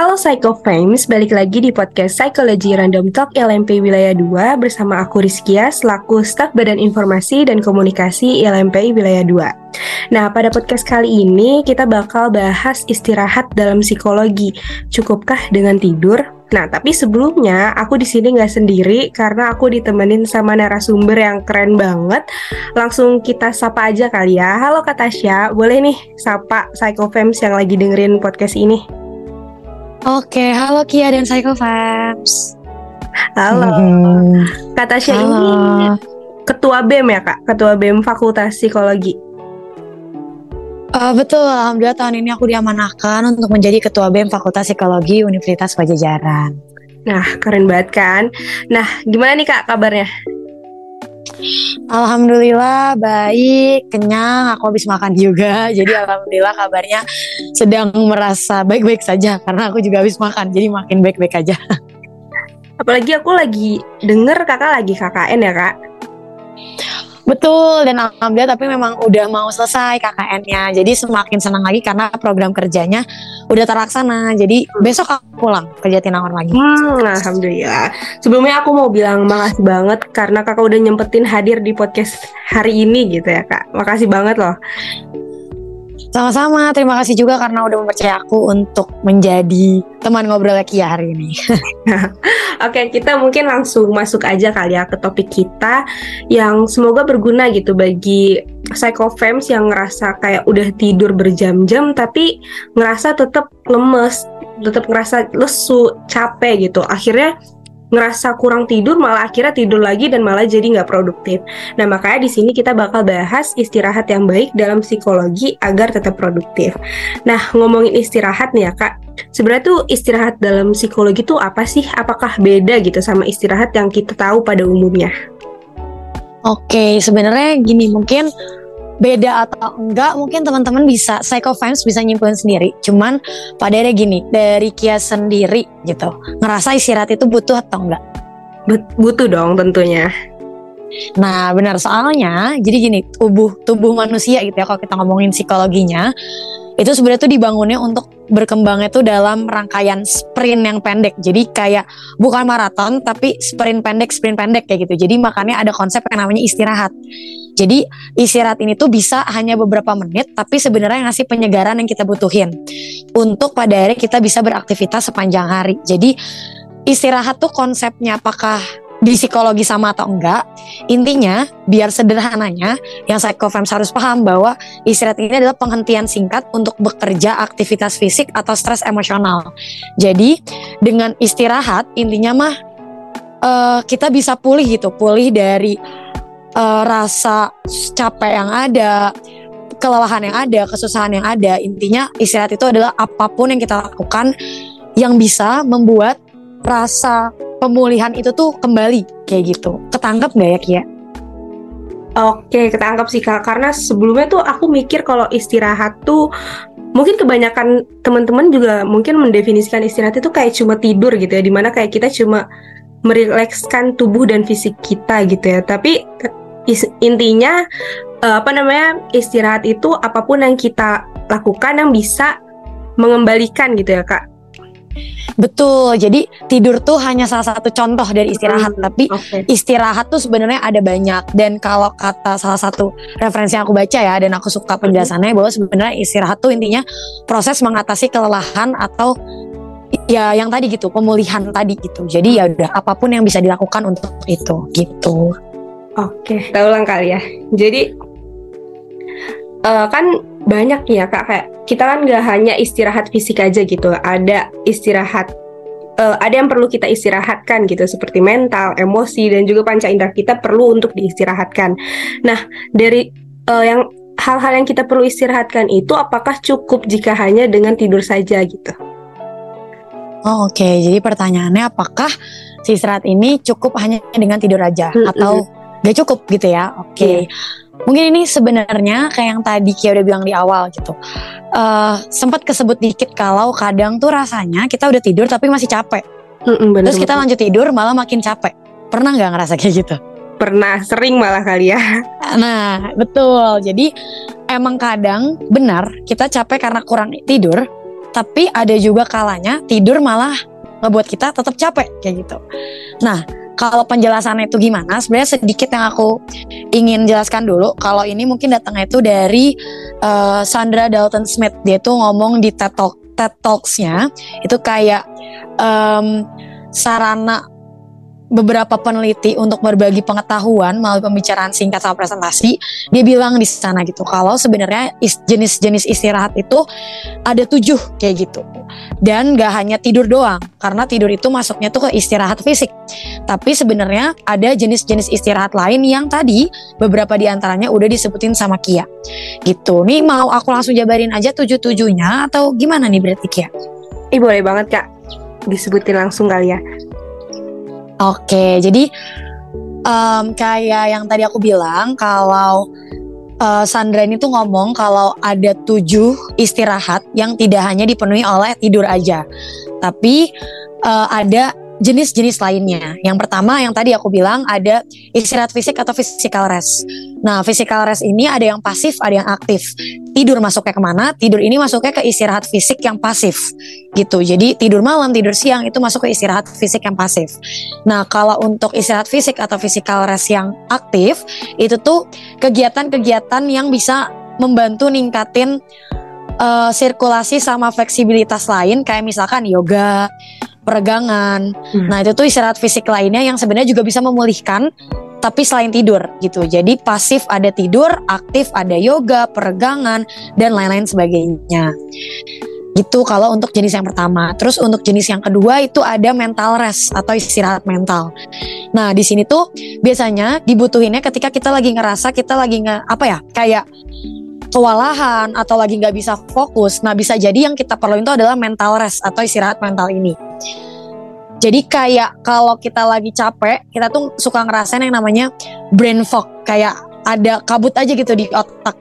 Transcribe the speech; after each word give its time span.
Halo 0.00 0.16
Psycho 0.16 0.56
Frames, 0.64 1.04
balik 1.04 1.28
lagi 1.28 1.60
di 1.60 1.68
podcast 1.68 2.16
Psychology 2.16 2.72
Random 2.72 3.12
Talk 3.12 3.36
LMP 3.36 3.84
Wilayah 3.84 4.16
2 4.16 4.56
bersama 4.56 4.96
aku 5.04 5.20
Rizkia 5.20 5.68
selaku 5.68 6.24
staf 6.24 6.56
Badan 6.56 6.80
Informasi 6.80 7.44
dan 7.44 7.60
Komunikasi 7.60 8.40
LMP 8.48 8.96
Wilayah 8.96 9.28
2. 9.28 10.16
Nah, 10.16 10.32
pada 10.32 10.48
podcast 10.48 10.88
kali 10.88 11.04
ini 11.04 11.60
kita 11.68 11.84
bakal 11.84 12.32
bahas 12.32 12.80
istirahat 12.88 13.52
dalam 13.52 13.84
psikologi. 13.84 14.56
Cukupkah 14.88 15.52
dengan 15.52 15.76
tidur? 15.76 16.24
Nah, 16.48 16.64
tapi 16.64 16.96
sebelumnya 16.96 17.76
aku 17.76 18.00
di 18.00 18.08
sini 18.08 18.40
nggak 18.40 18.56
sendiri 18.56 19.12
karena 19.12 19.52
aku 19.52 19.68
ditemenin 19.68 20.24
sama 20.24 20.56
narasumber 20.56 21.20
yang 21.20 21.44
keren 21.44 21.76
banget. 21.76 22.24
Langsung 22.72 23.20
kita 23.20 23.52
sapa 23.52 23.92
aja 23.92 24.08
kali 24.08 24.40
ya. 24.40 24.64
Halo 24.64 24.80
Kak 24.80 24.96
Tasya, 24.96 25.52
boleh 25.52 25.92
nih 25.92 26.16
sapa 26.16 26.72
Psycho 26.72 27.12
Fams 27.12 27.36
yang 27.44 27.52
lagi 27.52 27.76
dengerin 27.76 28.16
podcast 28.16 28.56
ini? 28.56 29.09
Oke, 30.00 30.56
halo 30.56 30.80
Kia 30.88 31.12
dan 31.12 31.28
Psycho 31.28 31.52
Fams. 31.52 32.56
Halo. 33.36 33.68
Kak 34.72 34.96
Tasya 34.96 35.12
Halo. 35.12 35.36
ini 35.44 35.86
ketua 36.48 36.80
BEM 36.80 37.12
ya 37.12 37.20
Kak? 37.20 37.44
Ketua 37.44 37.76
BEM 37.76 38.00
Fakultas 38.00 38.56
Psikologi. 38.56 39.12
Eh, 40.90 41.12
betul, 41.12 41.44
alhamdulillah 41.44 41.92
tahun 41.92 42.16
ini 42.16 42.32
aku 42.32 42.48
diamanahkan 42.48 43.36
untuk 43.36 43.52
menjadi 43.52 43.76
ketua 43.76 44.08
BEM 44.08 44.32
Fakultas 44.32 44.72
Psikologi 44.72 45.20
Universitas 45.20 45.76
Pajajaran. 45.76 46.56
Nah, 47.04 47.36
keren 47.36 47.68
banget 47.68 47.92
kan? 47.92 48.22
Nah, 48.72 48.88
gimana 49.04 49.36
nih 49.36 49.46
Kak 49.52 49.68
kabarnya? 49.68 50.08
Alhamdulillah 51.90 52.94
baik, 52.96 53.90
kenyang, 53.90 54.54
aku 54.54 54.70
habis 54.72 54.86
makan 54.86 55.12
juga. 55.16 55.68
Jadi 55.78 55.92
alhamdulillah 55.92 56.54
kabarnya 56.54 57.00
sedang 57.56 57.90
merasa 58.06 58.62
baik-baik 58.62 59.02
saja 59.02 59.40
karena 59.42 59.68
aku 59.68 59.82
juga 59.82 60.04
habis 60.04 60.16
makan. 60.20 60.52
Jadi 60.54 60.66
makin 60.70 61.02
baik-baik 61.02 61.34
aja. 61.34 61.56
Apalagi 62.80 63.12
aku 63.12 63.30
lagi 63.36 63.76
denger 64.00 64.48
Kakak 64.48 64.80
lagi 64.80 64.94
KKN 64.96 65.40
ya 65.44 65.52
Kak? 65.52 65.74
Betul 67.30 67.86
dan 67.86 68.02
alhamdulillah 68.02 68.58
tapi 68.58 68.66
memang 68.66 68.98
udah 69.06 69.30
mau 69.30 69.46
selesai 69.54 70.02
KKN-nya. 70.02 70.74
Jadi 70.74 70.90
semakin 70.98 71.38
senang 71.38 71.62
lagi 71.62 71.78
karena 71.78 72.10
program 72.18 72.50
kerjanya 72.50 73.06
udah 73.46 73.62
terlaksana. 73.62 74.34
Jadi 74.34 74.66
besok 74.82 75.14
aku 75.14 75.46
pulang 75.46 75.70
ke 75.78 75.86
Jatinangor 75.86 76.34
lagi. 76.34 76.50
Hmm, 76.50 77.06
alhamdulillah. 77.06 77.94
Sebelumnya 78.18 78.66
aku 78.66 78.74
mau 78.74 78.90
bilang 78.90 79.30
makasih 79.30 79.62
banget 79.62 80.00
karena 80.10 80.42
kakak 80.42 80.66
udah 80.66 80.78
nyempetin 80.82 81.22
hadir 81.22 81.62
di 81.62 81.70
podcast 81.70 82.18
hari 82.50 82.82
ini 82.82 83.06
gitu 83.14 83.30
ya 83.30 83.46
kak. 83.46 83.70
Makasih 83.70 84.10
banget 84.10 84.34
loh. 84.34 84.58
Sama-sama, 86.10 86.74
terima 86.74 86.98
kasih 86.98 87.14
juga 87.14 87.38
karena 87.38 87.62
udah 87.62 87.86
mempercayai 87.86 88.18
aku 88.18 88.50
untuk 88.50 88.90
menjadi 89.06 89.78
teman 90.02 90.26
ngobrol 90.26 90.58
Kia 90.66 90.98
hari 90.98 91.14
ini. 91.14 91.30
Oke, 92.66 92.90
kita 92.90 93.14
mungkin 93.14 93.46
langsung 93.46 93.94
masuk 93.94 94.26
aja 94.26 94.50
kali 94.50 94.74
ya 94.74 94.90
ke 94.90 94.98
topik 94.98 95.30
kita 95.30 95.86
yang 96.26 96.66
semoga 96.66 97.06
berguna 97.06 97.46
gitu 97.54 97.78
bagi 97.78 98.42
psychofems 98.74 99.54
yang 99.54 99.70
ngerasa 99.70 100.18
kayak 100.18 100.42
udah 100.50 100.74
tidur 100.74 101.14
berjam-jam 101.14 101.94
tapi 101.94 102.42
ngerasa 102.74 103.14
tetap 103.14 103.46
lemes, 103.70 104.26
tetap 104.66 104.90
ngerasa 104.90 105.30
lesu, 105.38 105.94
capek 106.10 106.66
gitu. 106.66 106.82
Akhirnya 106.90 107.38
ngerasa 107.90 108.38
kurang 108.38 108.64
tidur 108.70 108.96
malah 108.96 109.26
akhirnya 109.26 109.54
tidur 109.54 109.82
lagi 109.82 110.06
dan 110.06 110.22
malah 110.22 110.46
jadi 110.46 110.78
nggak 110.78 110.88
produktif. 110.88 111.42
Nah 111.76 111.86
makanya 111.90 112.26
di 112.26 112.30
sini 112.30 112.50
kita 112.54 112.72
bakal 112.74 113.02
bahas 113.02 113.52
istirahat 113.58 114.06
yang 114.08 114.24
baik 114.24 114.54
dalam 114.54 114.80
psikologi 114.80 115.58
agar 115.60 115.90
tetap 115.90 116.16
produktif. 116.16 116.74
Nah 117.26 117.38
ngomongin 117.52 117.98
istirahat 117.98 118.54
nih 118.54 118.70
ya 118.70 118.72
kak, 118.72 119.02
sebenarnya 119.34 119.64
tuh 119.66 119.78
istirahat 119.90 120.38
dalam 120.38 120.72
psikologi 120.72 121.26
tuh 121.26 121.42
apa 121.42 121.66
sih? 121.66 121.84
Apakah 121.98 122.38
beda 122.38 122.78
gitu 122.80 123.02
sama 123.02 123.26
istirahat 123.26 123.74
yang 123.74 123.90
kita 123.90 124.14
tahu 124.14 124.40
pada 124.40 124.62
umumnya? 124.64 125.10
Oke, 126.40 126.96
sebenarnya 127.04 127.60
gini 127.60 127.92
mungkin 127.92 128.32
beda 129.00 129.48
atau 129.48 129.80
enggak 129.80 130.12
mungkin 130.14 130.44
teman-teman 130.44 130.84
bisa 130.84 131.24
psychofans 131.24 131.82
bisa 131.82 132.04
nyimpulin 132.04 132.36
sendiri. 132.36 132.76
Cuman 132.84 133.18
pada 133.56 133.80
ada 133.80 133.90
gini 133.90 134.22
dari 134.28 134.70
Kia 134.70 135.00
sendiri 135.00 135.64
gitu 135.88 136.12
ngerasa 136.38 136.76
istirahat 136.76 137.10
itu 137.10 137.24
butuh 137.24 137.58
atau 137.58 137.88
enggak? 137.88 138.02
Butuh 139.00 139.26
dong 139.26 139.56
tentunya. 139.56 140.12
Nah 141.16 141.54
benar 141.56 141.80
soalnya 141.80 142.54
jadi 142.60 142.76
gini 142.90 143.00
tubuh 143.16 143.56
tubuh 143.64 143.96
manusia 143.96 144.44
gitu 144.44 144.54
ya 144.54 144.66
kalau 144.68 144.78
kita 144.78 144.94
ngomongin 145.00 145.30
psikologinya 145.32 146.12
itu 146.76 146.90
sebenarnya 146.92 147.20
tuh 147.24 147.32
dibangunnya 147.32 147.78
untuk 147.80 148.19
berkembangnya 148.32 148.88
tuh 148.88 149.04
dalam 149.04 149.44
rangkaian 149.44 150.06
sprint 150.06 150.62
yang 150.64 150.78
pendek. 150.80 151.18
Jadi 151.20 151.50
kayak 151.52 151.84
bukan 152.16 152.48
maraton 152.48 153.04
tapi 153.04 153.36
sprint 153.42 153.84
pendek, 153.84 154.14
sprint 154.14 154.38
pendek 154.38 154.64
kayak 154.64 154.88
gitu. 154.88 155.04
Jadi 155.04 155.20
makanya 155.20 155.60
ada 155.60 155.74
konsep 155.74 156.00
yang 156.08 156.24
namanya 156.24 156.40
istirahat. 156.40 156.94
Jadi 157.58 157.84
istirahat 158.16 158.56
ini 158.64 158.72
tuh 158.78 158.88
bisa 158.88 159.20
hanya 159.28 159.58
beberapa 159.58 159.92
menit 159.92 160.32
tapi 160.32 160.56
sebenarnya 160.56 161.04
ngasih 161.10 161.28
penyegaran 161.28 161.76
yang 161.76 161.84
kita 161.90 162.08
butuhin 162.08 162.54
untuk 163.12 163.52
pada 163.52 163.76
akhirnya 163.76 163.98
kita 163.98 164.18
bisa 164.22 164.40
beraktivitas 164.40 165.10
sepanjang 165.10 165.50
hari. 165.50 165.74
Jadi 165.84 166.14
istirahat 166.86 167.42
tuh 167.42 167.50
konsepnya 167.50 168.16
apakah 168.16 168.62
di 169.00 169.16
psikologi 169.16 169.64
sama 169.64 169.96
atau 169.96 170.12
enggak 170.12 170.44
intinya 170.92 171.48
biar 171.64 171.88
sederhananya 171.88 172.76
yang 173.08 173.16
psychofems 173.16 173.72
harus 173.72 173.88
paham 173.90 174.22
bahwa 174.22 174.54
istirahat 174.84 175.16
ini 175.18 175.40
adalah 175.40 175.56
penghentian 175.56 176.04
singkat 176.04 176.44
untuk 176.52 176.76
bekerja 176.76 177.40
aktivitas 177.40 177.96
fisik 177.96 178.28
atau 178.36 178.52
stres 178.52 178.84
emosional. 178.84 179.56
Jadi 179.96 180.40
dengan 180.84 181.16
istirahat 181.16 181.88
intinya 181.96 182.32
mah 182.36 182.54
eh, 183.40 183.80
kita 183.88 184.12
bisa 184.12 184.36
pulih 184.36 184.68
gitu 184.68 184.92
pulih 184.92 185.32
dari 185.32 185.80
eh, 186.54 186.82
rasa 186.84 187.56
capek 187.96 188.32
yang 188.36 188.50
ada 188.52 188.92
kelelahan 189.80 190.28
yang 190.28 190.36
ada 190.36 190.60
kesusahan 190.68 191.16
yang 191.16 191.24
ada. 191.24 191.56
Intinya 191.56 192.12
istirahat 192.20 192.52
itu 192.52 192.68
adalah 192.68 192.92
apa 192.94 193.32
pun 193.32 193.48
yang 193.48 193.58
kita 193.58 193.80
lakukan 193.80 194.36
yang 194.92 195.16
bisa 195.16 195.64
membuat 195.64 196.20
rasa 196.64 197.32
pemulihan 197.60 198.12
itu 198.16 198.32
tuh 198.32 198.56
kembali 198.58 199.26
kayak 199.28 199.56
gitu. 199.56 199.78
Ketangkep 199.92 200.30
gak 200.36 200.50
ya 200.50 200.60
Kia? 200.60 200.82
Oke, 202.10 202.74
ketangkap 202.74 203.06
sih 203.06 203.22
kak. 203.22 203.46
Karena 203.46 203.70
sebelumnya 203.70 204.26
tuh 204.26 204.42
aku 204.42 204.66
mikir 204.66 205.06
kalau 205.06 205.30
istirahat 205.30 205.94
tuh 206.02 206.26
mungkin 206.90 207.14
kebanyakan 207.14 207.86
teman-teman 208.02 208.50
juga 208.50 208.82
mungkin 208.82 209.22
mendefinisikan 209.22 209.86
istirahat 209.86 210.18
itu 210.18 210.26
kayak 210.26 210.50
cuma 210.58 210.74
tidur 210.74 211.14
gitu 211.14 211.30
ya, 211.30 211.42
di 211.42 211.54
mana 211.54 211.70
kayak 211.70 211.94
kita 211.94 212.10
cuma 212.10 212.50
merilekskan 213.06 213.94
tubuh 213.94 214.26
dan 214.26 214.42
fisik 214.42 214.74
kita 214.82 215.22
gitu 215.30 215.46
ya. 215.54 215.62
Tapi 215.62 216.02
intinya 216.98 217.62
eh, 218.26 218.34
apa 218.42 218.50
namanya 218.50 218.98
istirahat 219.14 219.62
itu 219.62 219.94
apa 219.94 220.26
pun 220.26 220.42
yang 220.42 220.58
kita 220.58 221.06
lakukan 221.30 221.78
yang 221.78 221.94
bisa 221.94 222.42
mengembalikan 222.98 223.78
gitu 223.78 223.94
ya 223.94 224.02
kak. 224.02 224.26
Betul. 225.38 225.96
Jadi 225.96 226.26
tidur 226.50 226.82
tuh 226.82 226.98
hanya 227.00 227.24
salah 227.24 227.46
satu 227.46 227.70
contoh 227.70 228.04
dari 228.10 228.34
istirahat, 228.34 228.74
Hmm, 228.76 228.84
tapi 228.90 229.04
Oke. 229.08 229.46
istirahat 229.48 230.10
tuh 230.10 230.20
sebenarnya 230.20 230.60
ada 230.60 230.82
banyak 230.82 231.32
dan 231.32 231.56
kalau 231.62 231.94
kata 231.94 232.36
salah 232.36 232.60
satu 232.60 232.92
referensi 233.16 233.56
yang 233.56 233.64
aku 233.64 233.72
baca 233.72 233.98
ya 233.98 234.14
dan 234.20 234.34
aku 234.36 234.50
suka 234.52 234.76
penjelasannya 234.76 235.32
bahwa 235.32 235.48
sebenarnya 235.48 235.94
istirahat 235.96 236.42
tuh 236.42 236.52
intinya 236.52 236.84
proses 237.24 237.62
mengatasi 237.62 238.10
kelelahan 238.12 238.74
atau 238.76 239.14
ya 240.06 240.34
yang 240.34 240.50
tadi 240.50 240.70
gitu 240.70 240.90
pemulihan 240.90 241.50
tadi 241.50 241.74
gitu 241.78 242.06
jadi 242.06 242.30
ya 242.30 242.44
udah 242.50 242.70
apa 242.74 242.94
pun 242.94 243.10
yang 243.10 243.26
bisa 243.26 243.42
dilakukan 243.42 243.82
untuk 243.86 244.10
itu 244.26 244.70
gitu 244.74 245.34
Oke, 245.98 246.38
kita 246.38 246.70
ulang 246.70 246.86
kali 246.86 247.10
ya. 247.10 247.20
Jadi 247.50 247.90
eh, 249.66 249.86
kan 249.90 250.04
banyak 250.46 250.88
ya 250.88 251.04
kak 251.08 251.24
kayak 251.28 251.46
kita 251.68 251.82
kan 251.84 251.98
nggak 252.08 252.22
hanya 252.24 252.54
istirahat 252.56 253.12
fisik 253.12 253.38
aja 253.40 253.62
gitu, 253.62 253.92
ada 253.92 254.48
istirahat 254.64 255.32
eh, 256.00 256.16
ada 256.18 256.34
yang 256.34 256.48
perlu 256.48 256.66
kita 256.66 256.88
istirahatkan 256.88 257.68
gitu 257.68 257.84
seperti 257.84 258.24
mental, 258.24 258.72
emosi 258.80 259.28
dan 259.28 259.44
juga 259.44 259.68
panca 259.68 259.86
indera 259.92 260.10
kita 260.10 260.40
perlu 260.40 260.80
untuk 260.80 260.96
diistirahatkan. 260.96 261.76
Nah 262.24 262.40
dari 262.72 263.12
eh, 263.46 263.64
yang 263.64 263.84
hal-hal 264.20 264.52
yang 264.60 264.66
kita 264.68 264.84
perlu 264.84 265.04
istirahatkan 265.08 265.72
itu 265.72 265.96
apakah 265.96 266.36
cukup 266.44 266.84
jika 266.84 267.16
hanya 267.16 267.48
dengan 267.48 267.72
tidur 267.72 268.04
saja 268.04 268.44
gitu? 268.44 268.72
Oh, 270.20 270.52
Oke, 270.52 270.84
jadi 270.84 271.00
pertanyaannya 271.00 271.72
apakah 271.72 272.12
si 272.60 272.76
istirahat 272.76 273.08
ini 273.08 273.40
cukup 273.40 273.80
hanya 273.80 274.04
dengan 274.12 274.36
tidur 274.36 274.60
aja 274.60 274.92
Mm-mm. 274.92 275.08
atau 275.16 275.48
gak 275.80 275.96
cukup 276.04 276.28
gitu 276.28 276.52
ya? 276.52 276.76
Oke, 276.76 277.24
mungkin 277.84 278.14
ini 278.14 278.22
sebenarnya 278.26 279.12
kayak 279.12 279.28
yang 279.36 279.42
tadi 279.44 279.72
Kia 279.76 279.94
udah 279.96 280.04
bilang 280.04 280.22
di 280.24 280.32
awal 280.34 280.68
gitu. 280.72 280.92
Eh 281.54 281.96
sempat 282.12 282.44
kesebut 282.44 282.80
dikit 282.80 283.12
kalau 283.14 283.52
kadang 283.52 284.00
tuh 284.00 284.12
rasanya 284.12 284.66
kita 284.66 284.88
udah 284.88 285.02
tidur 285.02 285.26
tapi 285.28 285.48
masih 285.48 285.68
capek. 285.68 286.02
Mm-mm, 286.40 286.72
bener, 286.72 286.88
Terus 286.88 287.00
kita 287.00 287.12
bener. 287.14 287.20
lanjut 287.28 287.38
tidur 287.38 287.66
malah 287.72 287.92
makin 287.92 288.24
capek. 288.24 288.56
Pernah 288.88 289.12
nggak 289.12 289.30
ngerasa 289.36 289.54
kayak 289.60 289.74
gitu? 289.84 289.96
pernah 290.40 290.80
sering 290.80 291.20
malah 291.20 291.44
kali 291.44 291.76
ya. 291.76 291.76
Nah, 292.30 292.94
betul. 292.94 293.58
Jadi 293.58 293.90
emang 294.46 294.78
kadang 294.78 295.34
benar 295.50 295.90
kita 296.06 296.30
capek 296.30 296.62
karena 296.62 296.80
kurang 296.86 297.10
tidur, 297.26 297.66
tapi 298.14 298.46
ada 298.46 298.78
juga 298.78 299.02
kalanya 299.02 299.58
tidur 299.66 299.98
malah 299.98 300.38
ngebuat 300.78 301.06
kita 301.10 301.34
tetap 301.34 301.58
capek 301.58 301.90
kayak 301.98 302.22
gitu. 302.22 302.38
Nah, 303.02 303.26
kalau 303.60 303.84
penjelasannya 303.84 304.48
itu 304.48 304.56
gimana? 304.56 305.04
Sebenarnya 305.04 305.36
sedikit 305.36 305.68
yang 305.68 305.92
aku 305.92 306.16
ingin 306.72 307.04
jelaskan 307.04 307.44
dulu. 307.44 307.76
Kalau 307.76 308.08
ini 308.08 308.24
mungkin 308.24 308.56
datangnya 308.56 308.88
itu 308.88 309.04
dari 309.04 309.52
uh, 310.00 310.40
Sandra 310.48 310.88
Dalton 310.88 311.28
Smith. 311.28 311.52
Dia 311.60 311.76
tuh 311.76 312.00
ngomong 312.00 312.40
di 312.40 312.56
TED, 312.56 312.72
Talk, 312.72 312.96
TED 313.12 313.36
Talks-nya 313.44 314.08
itu 314.40 314.56
kayak 314.64 315.04
um, 315.60 316.24
sarana 316.72 317.44
beberapa 318.30 318.78
peneliti 318.78 319.34
untuk 319.34 319.58
berbagi 319.58 320.06
pengetahuan 320.06 320.78
melalui 320.78 321.02
pembicaraan 321.02 321.50
singkat 321.50 321.82
sama 321.82 321.98
presentasi, 321.98 322.56
dia 322.94 323.02
bilang 323.02 323.36
di 323.36 323.44
sana 323.44 323.82
gitu 323.82 324.06
kalau 324.06 324.38
sebenarnya 324.38 324.94
jenis-jenis 325.02 325.84
istirahat 325.90 326.38
itu 326.38 326.62
ada 327.26 327.42
tujuh 327.42 327.98
kayak 327.98 328.30
gitu. 328.30 328.46
Dan 329.02 329.34
gak 329.34 329.50
hanya 329.50 329.82
tidur 329.82 330.06
doang, 330.06 330.38
karena 330.62 330.86
tidur 330.86 331.10
itu 331.10 331.26
masuknya 331.26 331.74
tuh 331.74 331.90
ke 331.90 331.98
istirahat 331.98 332.38
fisik. 332.38 332.70
Tapi 333.26 333.50
sebenarnya 333.50 334.14
ada 334.22 334.54
jenis-jenis 334.54 335.10
istirahat 335.10 335.58
lain 335.58 335.82
yang 335.82 336.06
tadi 336.06 336.46
beberapa 336.78 337.18
di 337.18 337.26
antaranya 337.26 337.66
udah 337.66 337.90
disebutin 337.90 338.30
sama 338.32 338.62
Kia. 338.62 338.86
Gitu. 339.42 339.82
Nih 339.82 340.06
mau 340.06 340.30
aku 340.30 340.54
langsung 340.54 340.78
jabarin 340.78 341.10
aja 341.10 341.34
tujuh-tujuhnya 341.34 342.30
atau 342.30 342.54
gimana 342.54 342.86
nih 342.86 343.02
berarti 343.02 343.26
Kia? 343.26 343.48
Ih 344.14 344.22
boleh 344.22 344.42
banget 344.42 344.66
kak, 344.70 344.86
disebutin 345.50 345.98
langsung 345.98 346.30
kali 346.30 346.54
ya. 346.54 346.58
Oke, 348.00 348.64
jadi 348.64 348.88
um, 349.84 350.32
kayak 350.32 350.84
yang 350.88 351.04
tadi 351.04 351.20
aku 351.20 351.36
bilang 351.36 351.92
kalau 352.00 352.72
uh, 353.36 353.64
Sandra 353.68 354.08
ini 354.08 354.16
tuh 354.16 354.32
ngomong 354.32 354.72
kalau 354.72 355.12
ada 355.20 355.52
tujuh 355.68 356.16
istirahat 356.40 357.04
yang 357.12 357.36
tidak 357.36 357.60
hanya 357.60 357.84
dipenuhi 357.84 358.24
oleh 358.24 358.56
tidur 358.56 358.88
aja, 358.88 359.28
tapi 359.84 360.32
uh, 360.80 361.12
ada 361.12 361.52
jenis-jenis 361.80 362.36
lainnya. 362.38 362.94
Yang 363.00 363.16
pertama 363.26 363.58
yang 363.64 363.72
tadi 363.72 363.96
aku 363.96 364.12
bilang 364.12 364.44
ada 364.44 364.84
istirahat 365.16 365.50
fisik 365.50 365.80
atau 365.80 365.96
physical 365.96 366.46
rest. 366.46 366.84
Nah, 367.24 367.40
physical 367.40 367.88
rest 367.88 368.04
ini 368.04 368.28
ada 368.28 368.44
yang 368.52 368.60
pasif, 368.60 368.96
ada 369.00 369.24
yang 369.24 369.28
aktif. 369.28 369.64
Tidur 370.12 370.40
masuknya 370.40 370.72
ke 370.76 370.82
mana? 370.82 371.04
Tidur 371.16 371.40
ini 371.40 371.56
masuknya 371.56 371.92
ke 371.96 372.02
istirahat 372.04 372.44
fisik 372.48 372.80
yang 372.84 373.00
pasif, 373.00 373.36
gitu. 373.96 374.20
Jadi 374.20 374.56
tidur 374.56 374.84
malam, 374.84 375.12
tidur 375.12 375.32
siang 375.32 375.64
itu 375.64 375.76
masuk 375.80 376.08
ke 376.08 376.12
istirahat 376.12 376.48
fisik 376.48 376.84
yang 376.84 376.96
pasif. 376.96 377.32
Nah, 377.88 378.04
kalau 378.08 378.36
untuk 378.44 378.72
istirahat 378.76 379.08
fisik 379.08 379.40
atau 379.40 379.56
physical 379.56 380.04
rest 380.04 380.28
yang 380.28 380.52
aktif, 380.68 381.24
itu 381.56 381.76
tuh 381.80 382.08
kegiatan-kegiatan 382.40 383.44
yang 383.48 383.72
bisa 383.72 384.12
membantu 384.40 384.88
ningkatin 384.88 385.60
uh, 386.40 386.72
sirkulasi 386.72 387.36
sama 387.36 387.68
fleksibilitas 387.68 388.48
lain 388.48 388.80
kayak 388.80 389.04
misalkan 389.04 389.44
yoga, 389.44 390.08
peregangan. 390.70 391.50
Hmm. 391.50 391.90
Nah, 391.90 392.06
itu 392.06 392.14
tuh 392.14 392.30
istirahat 392.30 392.54
fisik 392.54 392.86
lainnya 392.86 393.26
yang 393.26 393.34
sebenarnya 393.34 393.74
juga 393.74 393.82
bisa 393.82 393.98
memulihkan 393.98 394.70
tapi 395.20 395.44
selain 395.44 395.68
tidur 395.68 396.00
gitu. 396.24 396.48
Jadi 396.48 396.80
pasif 396.80 397.28
ada 397.28 397.52
tidur, 397.52 397.92
aktif 398.08 398.48
ada 398.56 398.74
yoga, 398.74 399.28
peregangan 399.28 400.08
dan 400.38 400.50
lain-lain 400.56 400.88
sebagainya. 400.88 401.76
Gitu 402.70 403.04
kalau 403.04 403.36
untuk 403.36 403.52
jenis 403.52 403.76
yang 403.76 403.84
pertama. 403.84 404.32
Terus 404.40 404.56
untuk 404.56 404.80
jenis 404.80 405.12
yang 405.12 405.20
kedua 405.20 405.60
itu 405.60 405.84
ada 405.84 406.16
mental 406.16 406.56
rest 406.56 406.96
atau 406.96 407.12
istirahat 407.12 407.68
mental. 407.68 408.16
Nah, 408.72 408.96
di 408.96 409.04
sini 409.04 409.28
tuh 409.28 409.52
biasanya 409.84 410.40
dibutuhinnya 410.40 411.04
ketika 411.04 411.28
kita 411.28 411.52
lagi 411.52 411.76
ngerasa 411.76 412.16
kita 412.16 412.38
lagi 412.38 412.64
nge 412.64 412.76
apa 412.88 413.04
ya? 413.04 413.18
kayak 413.36 413.64
kewalahan 414.50 415.30
atau 415.36 415.54
lagi 415.60 415.78
nggak 415.78 415.94
bisa 415.94 416.18
fokus. 416.32 416.82
Nah, 416.82 416.96
bisa 416.96 417.14
jadi 417.20 417.50
yang 417.50 417.54
kita 417.54 417.78
perlu 417.78 418.00
itu 418.00 418.10
adalah 418.10 418.34
mental 418.34 418.80
rest 418.80 419.04
atau 419.04 419.22
istirahat 419.22 419.62
mental 419.62 419.92
ini. 419.92 420.29
Jadi 421.40 421.64
kayak 421.64 422.20
kalau 422.20 422.60
kita 422.60 422.84
lagi 422.84 423.08
capek, 423.16 423.64
kita 423.72 423.88
tuh 423.88 424.12
suka 424.20 424.44
ngerasain 424.44 424.84
yang 424.84 424.92
namanya 424.92 425.32
brain 425.72 426.04
fog, 426.04 426.28
kayak 426.44 426.76
ada 427.08 427.40
kabut 427.48 427.72
aja 427.80 427.88
gitu 427.96 428.12
di 428.12 428.28
otak. 428.28 428.76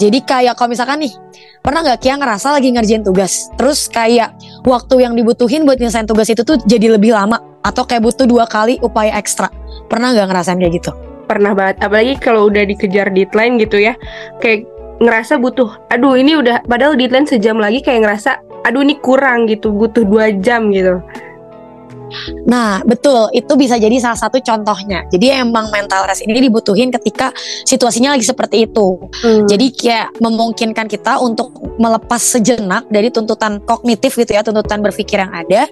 Jadi 0.00 0.24
kayak 0.24 0.56
kalau 0.56 0.72
misalkan 0.72 1.04
nih, 1.04 1.12
pernah 1.60 1.84
nggak 1.84 2.00
Kia 2.00 2.16
ngerasa 2.16 2.56
lagi 2.56 2.72
ngerjain 2.72 3.04
tugas, 3.04 3.52
terus 3.60 3.84
kayak 3.92 4.32
waktu 4.64 5.04
yang 5.04 5.12
dibutuhin 5.12 5.68
buat 5.68 5.76
nyelesain 5.76 6.08
tugas 6.08 6.32
itu 6.32 6.40
tuh 6.40 6.56
jadi 6.64 6.96
lebih 6.96 7.12
lama 7.12 7.36
atau 7.60 7.84
kayak 7.84 8.00
butuh 8.00 8.24
dua 8.24 8.48
kali 8.48 8.80
upaya 8.80 9.12
ekstra. 9.20 9.52
Pernah 9.92 10.16
nggak 10.16 10.26
ngerasain 10.32 10.56
kayak 10.56 10.80
gitu? 10.80 10.96
Pernah 11.28 11.52
banget, 11.52 11.84
apalagi 11.84 12.16
kalau 12.16 12.48
udah 12.48 12.64
dikejar 12.64 13.12
deadline 13.12 13.60
gitu 13.60 13.76
ya, 13.76 13.92
kayak 14.40 14.64
ngerasa 15.00 15.40
butuh 15.40 15.80
aduh 15.88 16.12
ini 16.12 16.36
udah 16.36 16.60
padahal 16.68 16.92
deadline 16.92 17.24
sejam 17.24 17.56
lagi 17.56 17.80
kayak 17.80 18.04
ngerasa 18.04 18.36
aduh 18.66 18.82
ini 18.84 18.98
kurang 19.00 19.48
gitu 19.48 19.72
butuh 19.72 20.04
dua 20.04 20.32
jam 20.36 20.68
gitu 20.70 21.00
Nah, 22.46 22.82
betul, 22.82 23.30
itu 23.30 23.52
bisa 23.54 23.78
jadi 23.78 23.94
salah 24.02 24.18
satu 24.18 24.42
contohnya. 24.42 25.06
Jadi 25.14 25.30
emang 25.30 25.70
mental 25.70 26.10
rest 26.10 26.26
ini 26.26 26.42
dibutuhin 26.42 26.90
ketika 26.90 27.30
situasinya 27.62 28.18
lagi 28.18 28.26
seperti 28.26 28.66
itu. 28.66 28.98
Hmm. 29.22 29.46
Jadi 29.46 29.66
kayak 29.70 30.18
memungkinkan 30.18 30.90
kita 30.90 31.22
untuk 31.22 31.54
melepas 31.78 32.18
sejenak 32.20 32.90
dari 32.90 33.08
tuntutan 33.14 33.62
kognitif 33.62 34.18
gitu 34.18 34.34
ya, 34.34 34.42
tuntutan 34.42 34.82
berpikir 34.82 35.22
yang 35.22 35.32
ada 35.32 35.70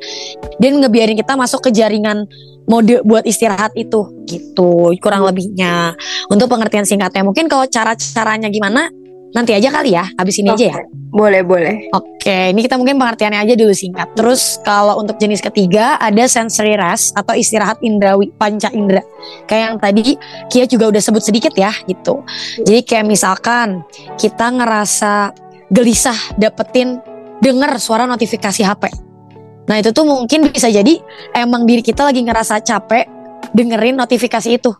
dan 0.62 0.73
ngebiarin 0.79 1.19
kita 1.19 1.35
masuk 1.35 1.69
ke 1.69 1.70
jaringan 1.75 2.31
mode 2.69 3.00
buat 3.02 3.25
istirahat 3.25 3.73
itu 3.75 4.12
gitu 4.29 4.93
kurang 5.00 5.25
lebihnya 5.25 5.96
untuk 6.29 6.52
pengertian 6.52 6.85
singkatnya 6.85 7.25
mungkin 7.25 7.49
kalau 7.49 7.64
cara-caranya 7.64 8.52
gimana 8.52 8.93
Nanti 9.36 9.52
aja 9.52 9.69
kali 9.69 9.92
ya, 9.92 10.08
habis 10.16 10.40
ini 10.40 10.48
okay. 10.48 10.72
aja 10.72 10.80
ya. 10.80 10.84
Boleh, 11.08 11.40
boleh. 11.40 11.88
Oke, 11.96 12.52
ini 12.52 12.60
kita 12.64 12.76
mungkin 12.76 13.00
pengertiannya 13.00 13.40
aja 13.40 13.54
dulu 13.56 13.72
singkat. 13.72 14.12
Terus 14.12 14.60
kalau 14.60 15.00
untuk 15.00 15.16
jenis 15.16 15.40
ketiga 15.40 15.96
ada 16.00 16.25
sensory 16.28 16.76
rest 16.76 17.16
atau 17.16 17.32
istirahat 17.32 17.80
indrawi, 17.80 18.28
panca 18.36 18.69
indera. 18.72 19.00
Kayak 19.48 19.62
yang 19.64 19.76
tadi 19.80 20.02
Kia 20.52 20.64
juga 20.69 20.92
udah 20.92 21.00
sebut 21.00 21.25
sedikit 21.25 21.52
ya 21.56 21.72
gitu. 21.88 22.25
Jadi 22.60 22.84
kayak 22.84 23.08
misalkan 23.08 23.84
kita 24.20 24.52
ngerasa 24.52 25.32
gelisah 25.72 26.16
dapetin 26.36 27.00
denger 27.40 27.80
suara 27.80 28.04
notifikasi 28.04 28.64
HP. 28.64 28.84
Nah 29.69 29.76
itu 29.80 29.92
tuh 29.92 30.08
mungkin 30.08 30.48
bisa 30.48 30.72
jadi 30.72 31.00
emang 31.36 31.69
diri 31.69 31.84
kita 31.84 32.04
lagi 32.04 32.20
ngerasa 32.25 32.64
capek 32.64 33.04
dengerin 33.52 33.96
notifikasi 33.96 34.60
itu. 34.60 34.72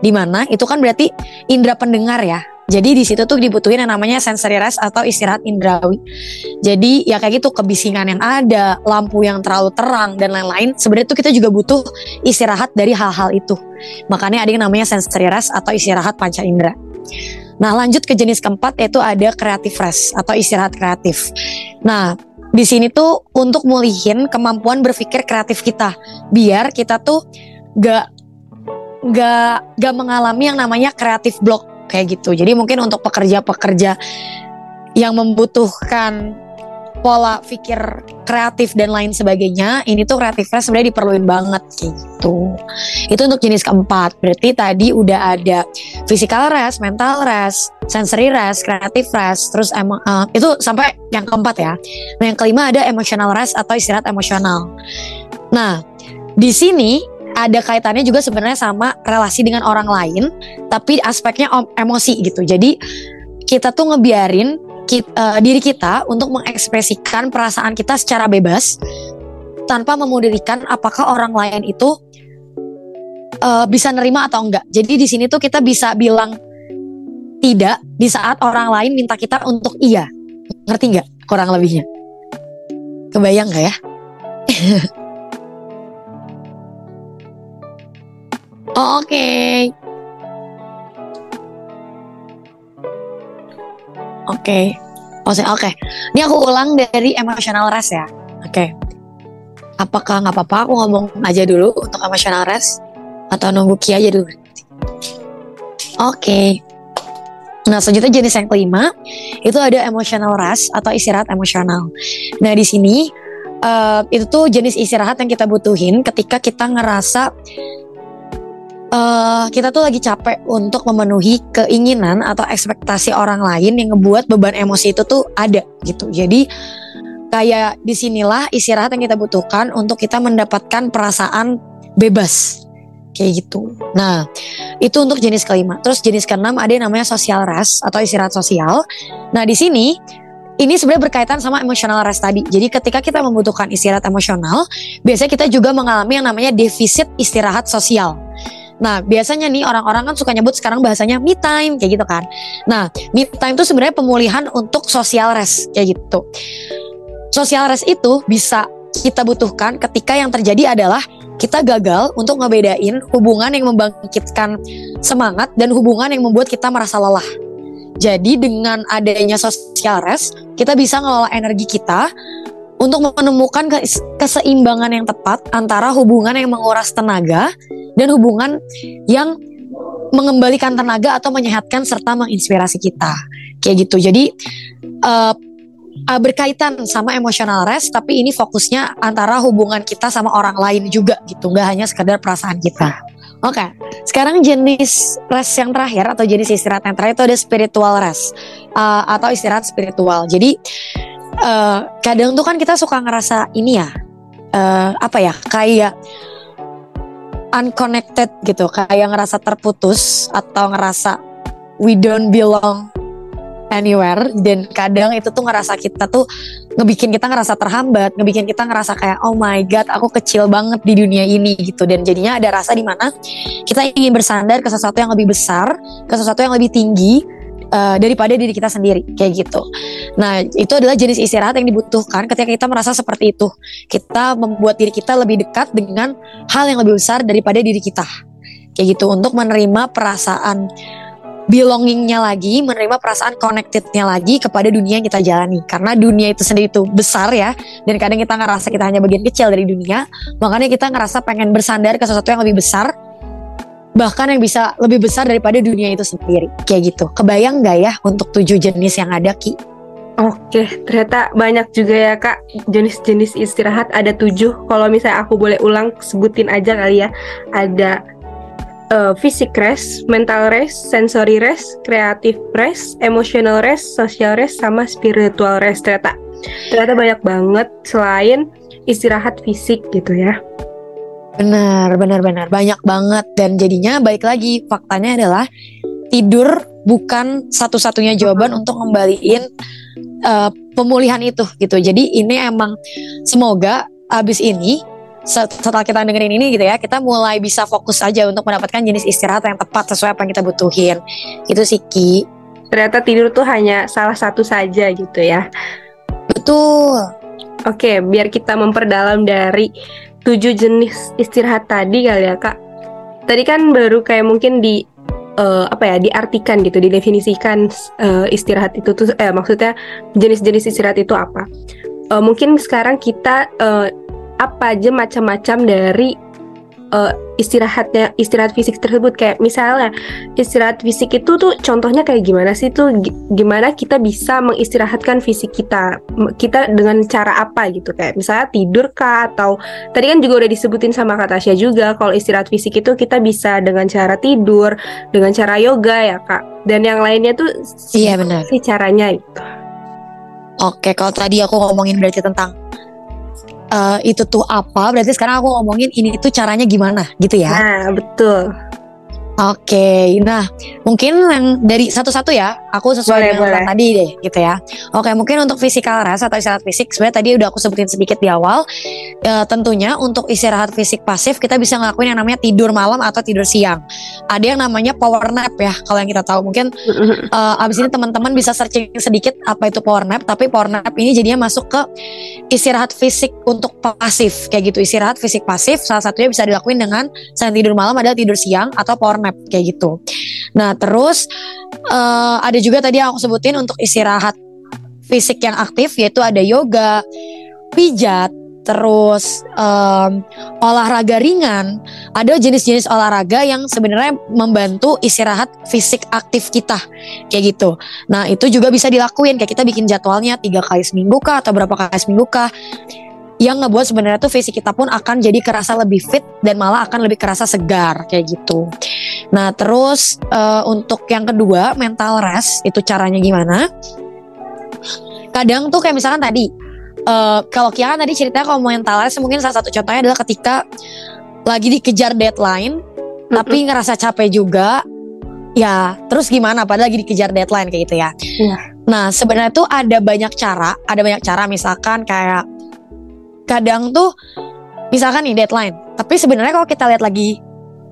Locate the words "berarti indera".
0.80-1.76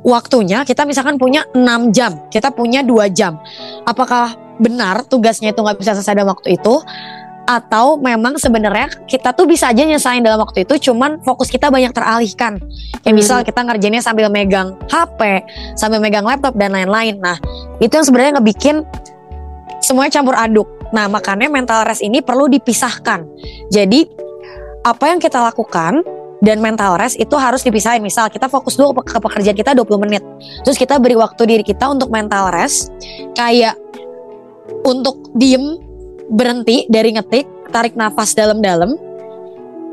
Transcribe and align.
waktunya 0.02 0.66
kita 0.66 0.82
misalkan 0.82 1.16
punya 1.16 1.46
6 1.54 1.94
jam 1.94 2.12
kita 2.28 2.50
punya 2.50 2.82
dua 2.82 3.08
jam. 3.08 3.38
Apakah 3.86 4.34
benar 4.58 5.06
tugasnya 5.06 5.50
itu 5.54 5.62
nggak 5.62 5.78
bisa 5.78 5.94
selesai 5.96 6.14
dalam 6.18 6.30
waktu 6.34 6.58
itu? 6.58 6.82
Atau 7.42 7.98
memang 7.98 8.38
sebenarnya 8.38 9.02
kita 9.10 9.34
tuh 9.34 9.50
bisa 9.50 9.74
aja 9.74 9.82
nyesain 9.82 10.22
dalam 10.22 10.38
waktu 10.38 10.62
itu 10.62 10.90
cuman 10.90 11.18
fokus 11.26 11.50
kita 11.50 11.74
banyak 11.74 11.90
teralihkan. 11.90 12.62
Kayak 13.02 13.16
misal 13.18 13.38
hmm. 13.42 13.46
kita 13.50 13.60
ngerjainnya 13.66 14.02
sambil 14.02 14.30
megang 14.30 14.78
HP 14.86 15.42
sambil 15.74 15.98
megang 15.98 16.22
laptop 16.22 16.54
dan 16.54 16.70
lain-lain. 16.70 17.18
Nah 17.18 17.38
itu 17.82 17.90
yang 17.90 18.06
sebenarnya 18.06 18.38
ngebikin 18.38 18.86
semuanya 19.82 20.22
campur 20.22 20.38
aduk. 20.38 20.70
Nah 20.94 21.10
makanya 21.10 21.50
mental 21.50 21.82
rest 21.82 22.04
ini 22.06 22.22
perlu 22.22 22.46
dipisahkan. 22.46 23.26
Jadi 23.74 24.06
apa 24.86 25.14
yang 25.14 25.18
kita 25.18 25.38
lakukan 25.42 26.02
dan 26.42 26.58
mental 26.58 26.98
rest 26.98 27.16
itu 27.16 27.32
harus 27.38 27.62
dipisahin. 27.62 28.02
Misal 28.02 28.28
kita 28.28 28.50
fokus 28.50 28.74
dulu 28.74 29.00
ke 29.00 29.16
pekerjaan 29.16 29.54
kita 29.54 29.72
20 29.78 30.02
menit. 30.02 30.22
Terus 30.66 30.74
kita 30.74 30.98
beri 30.98 31.14
waktu 31.14 31.46
diri 31.46 31.64
kita 31.64 31.86
untuk 31.88 32.10
mental 32.10 32.50
rest. 32.50 32.90
Kayak 33.38 33.78
untuk 34.82 35.30
diem 35.38 35.78
berhenti 36.28 36.90
dari 36.90 37.14
ngetik, 37.14 37.46
tarik 37.70 37.94
nafas 37.94 38.34
dalam-dalam. 38.34 38.98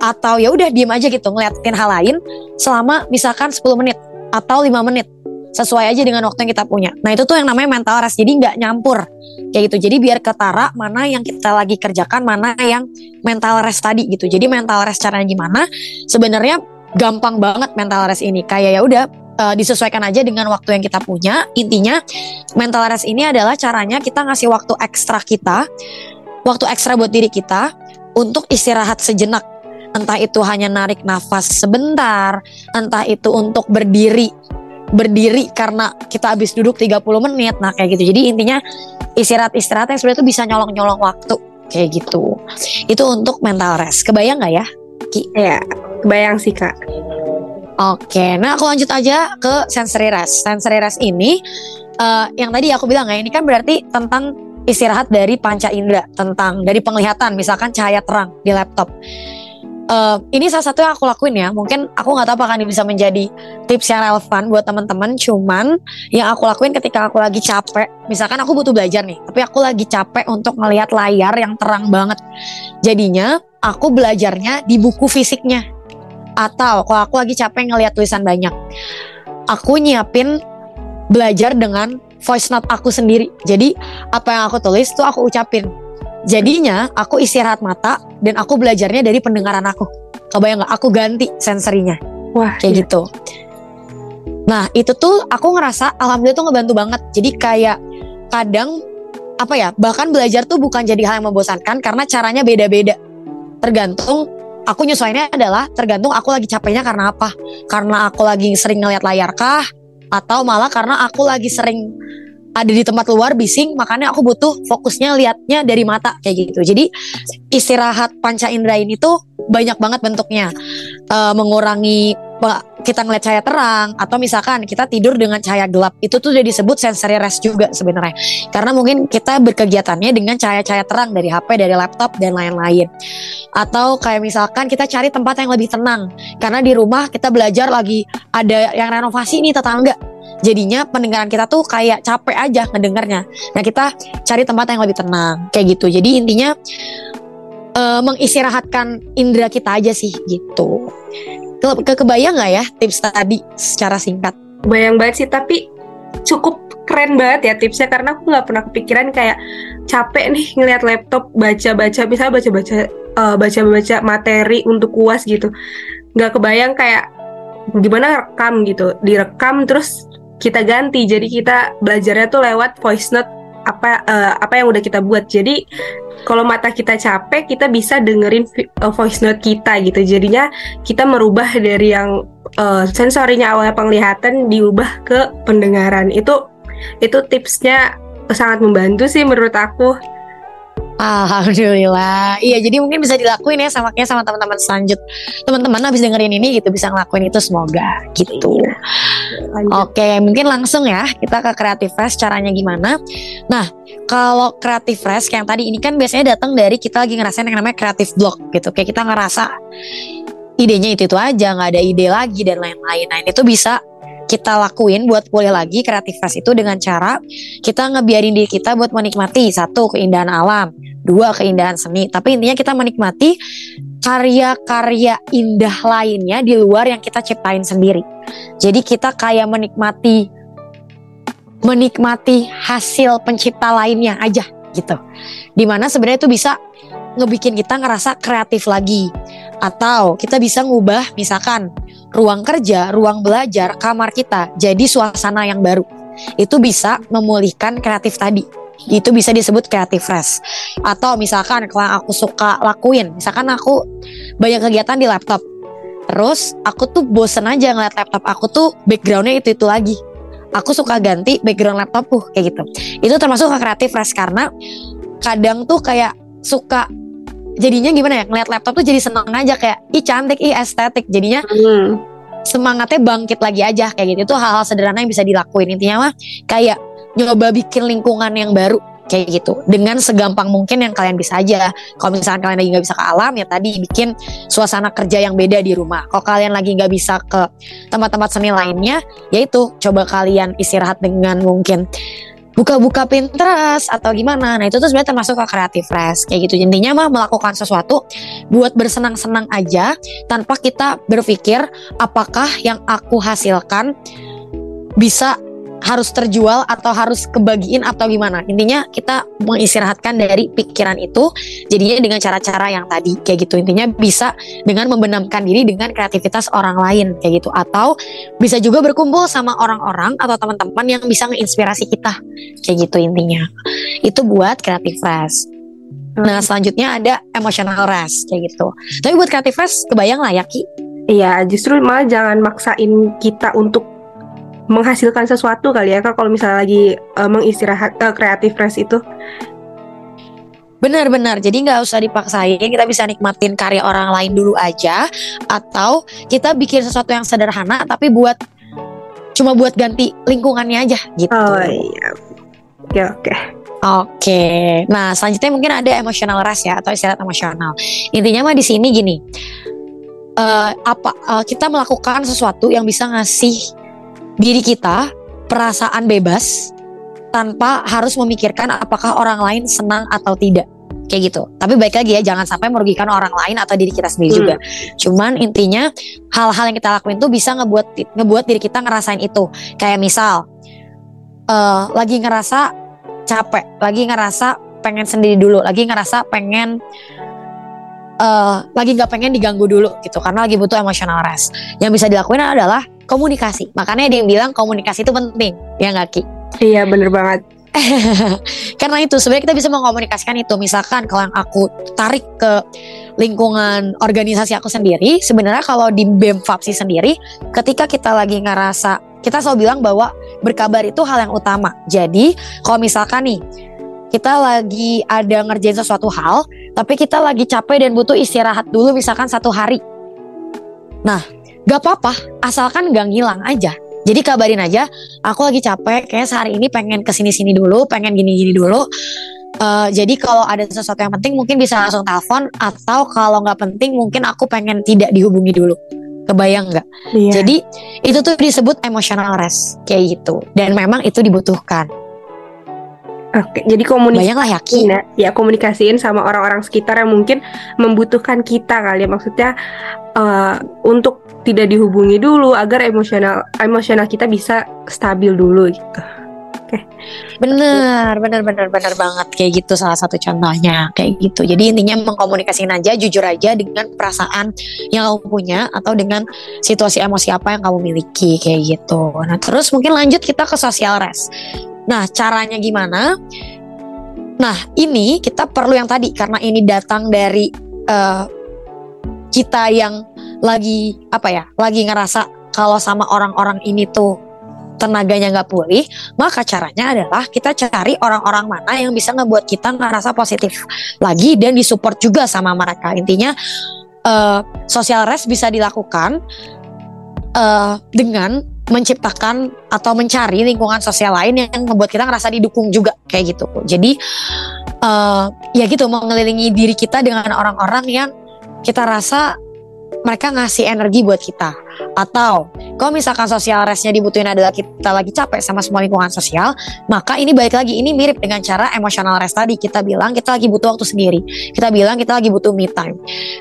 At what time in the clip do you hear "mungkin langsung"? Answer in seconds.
200.20-200.84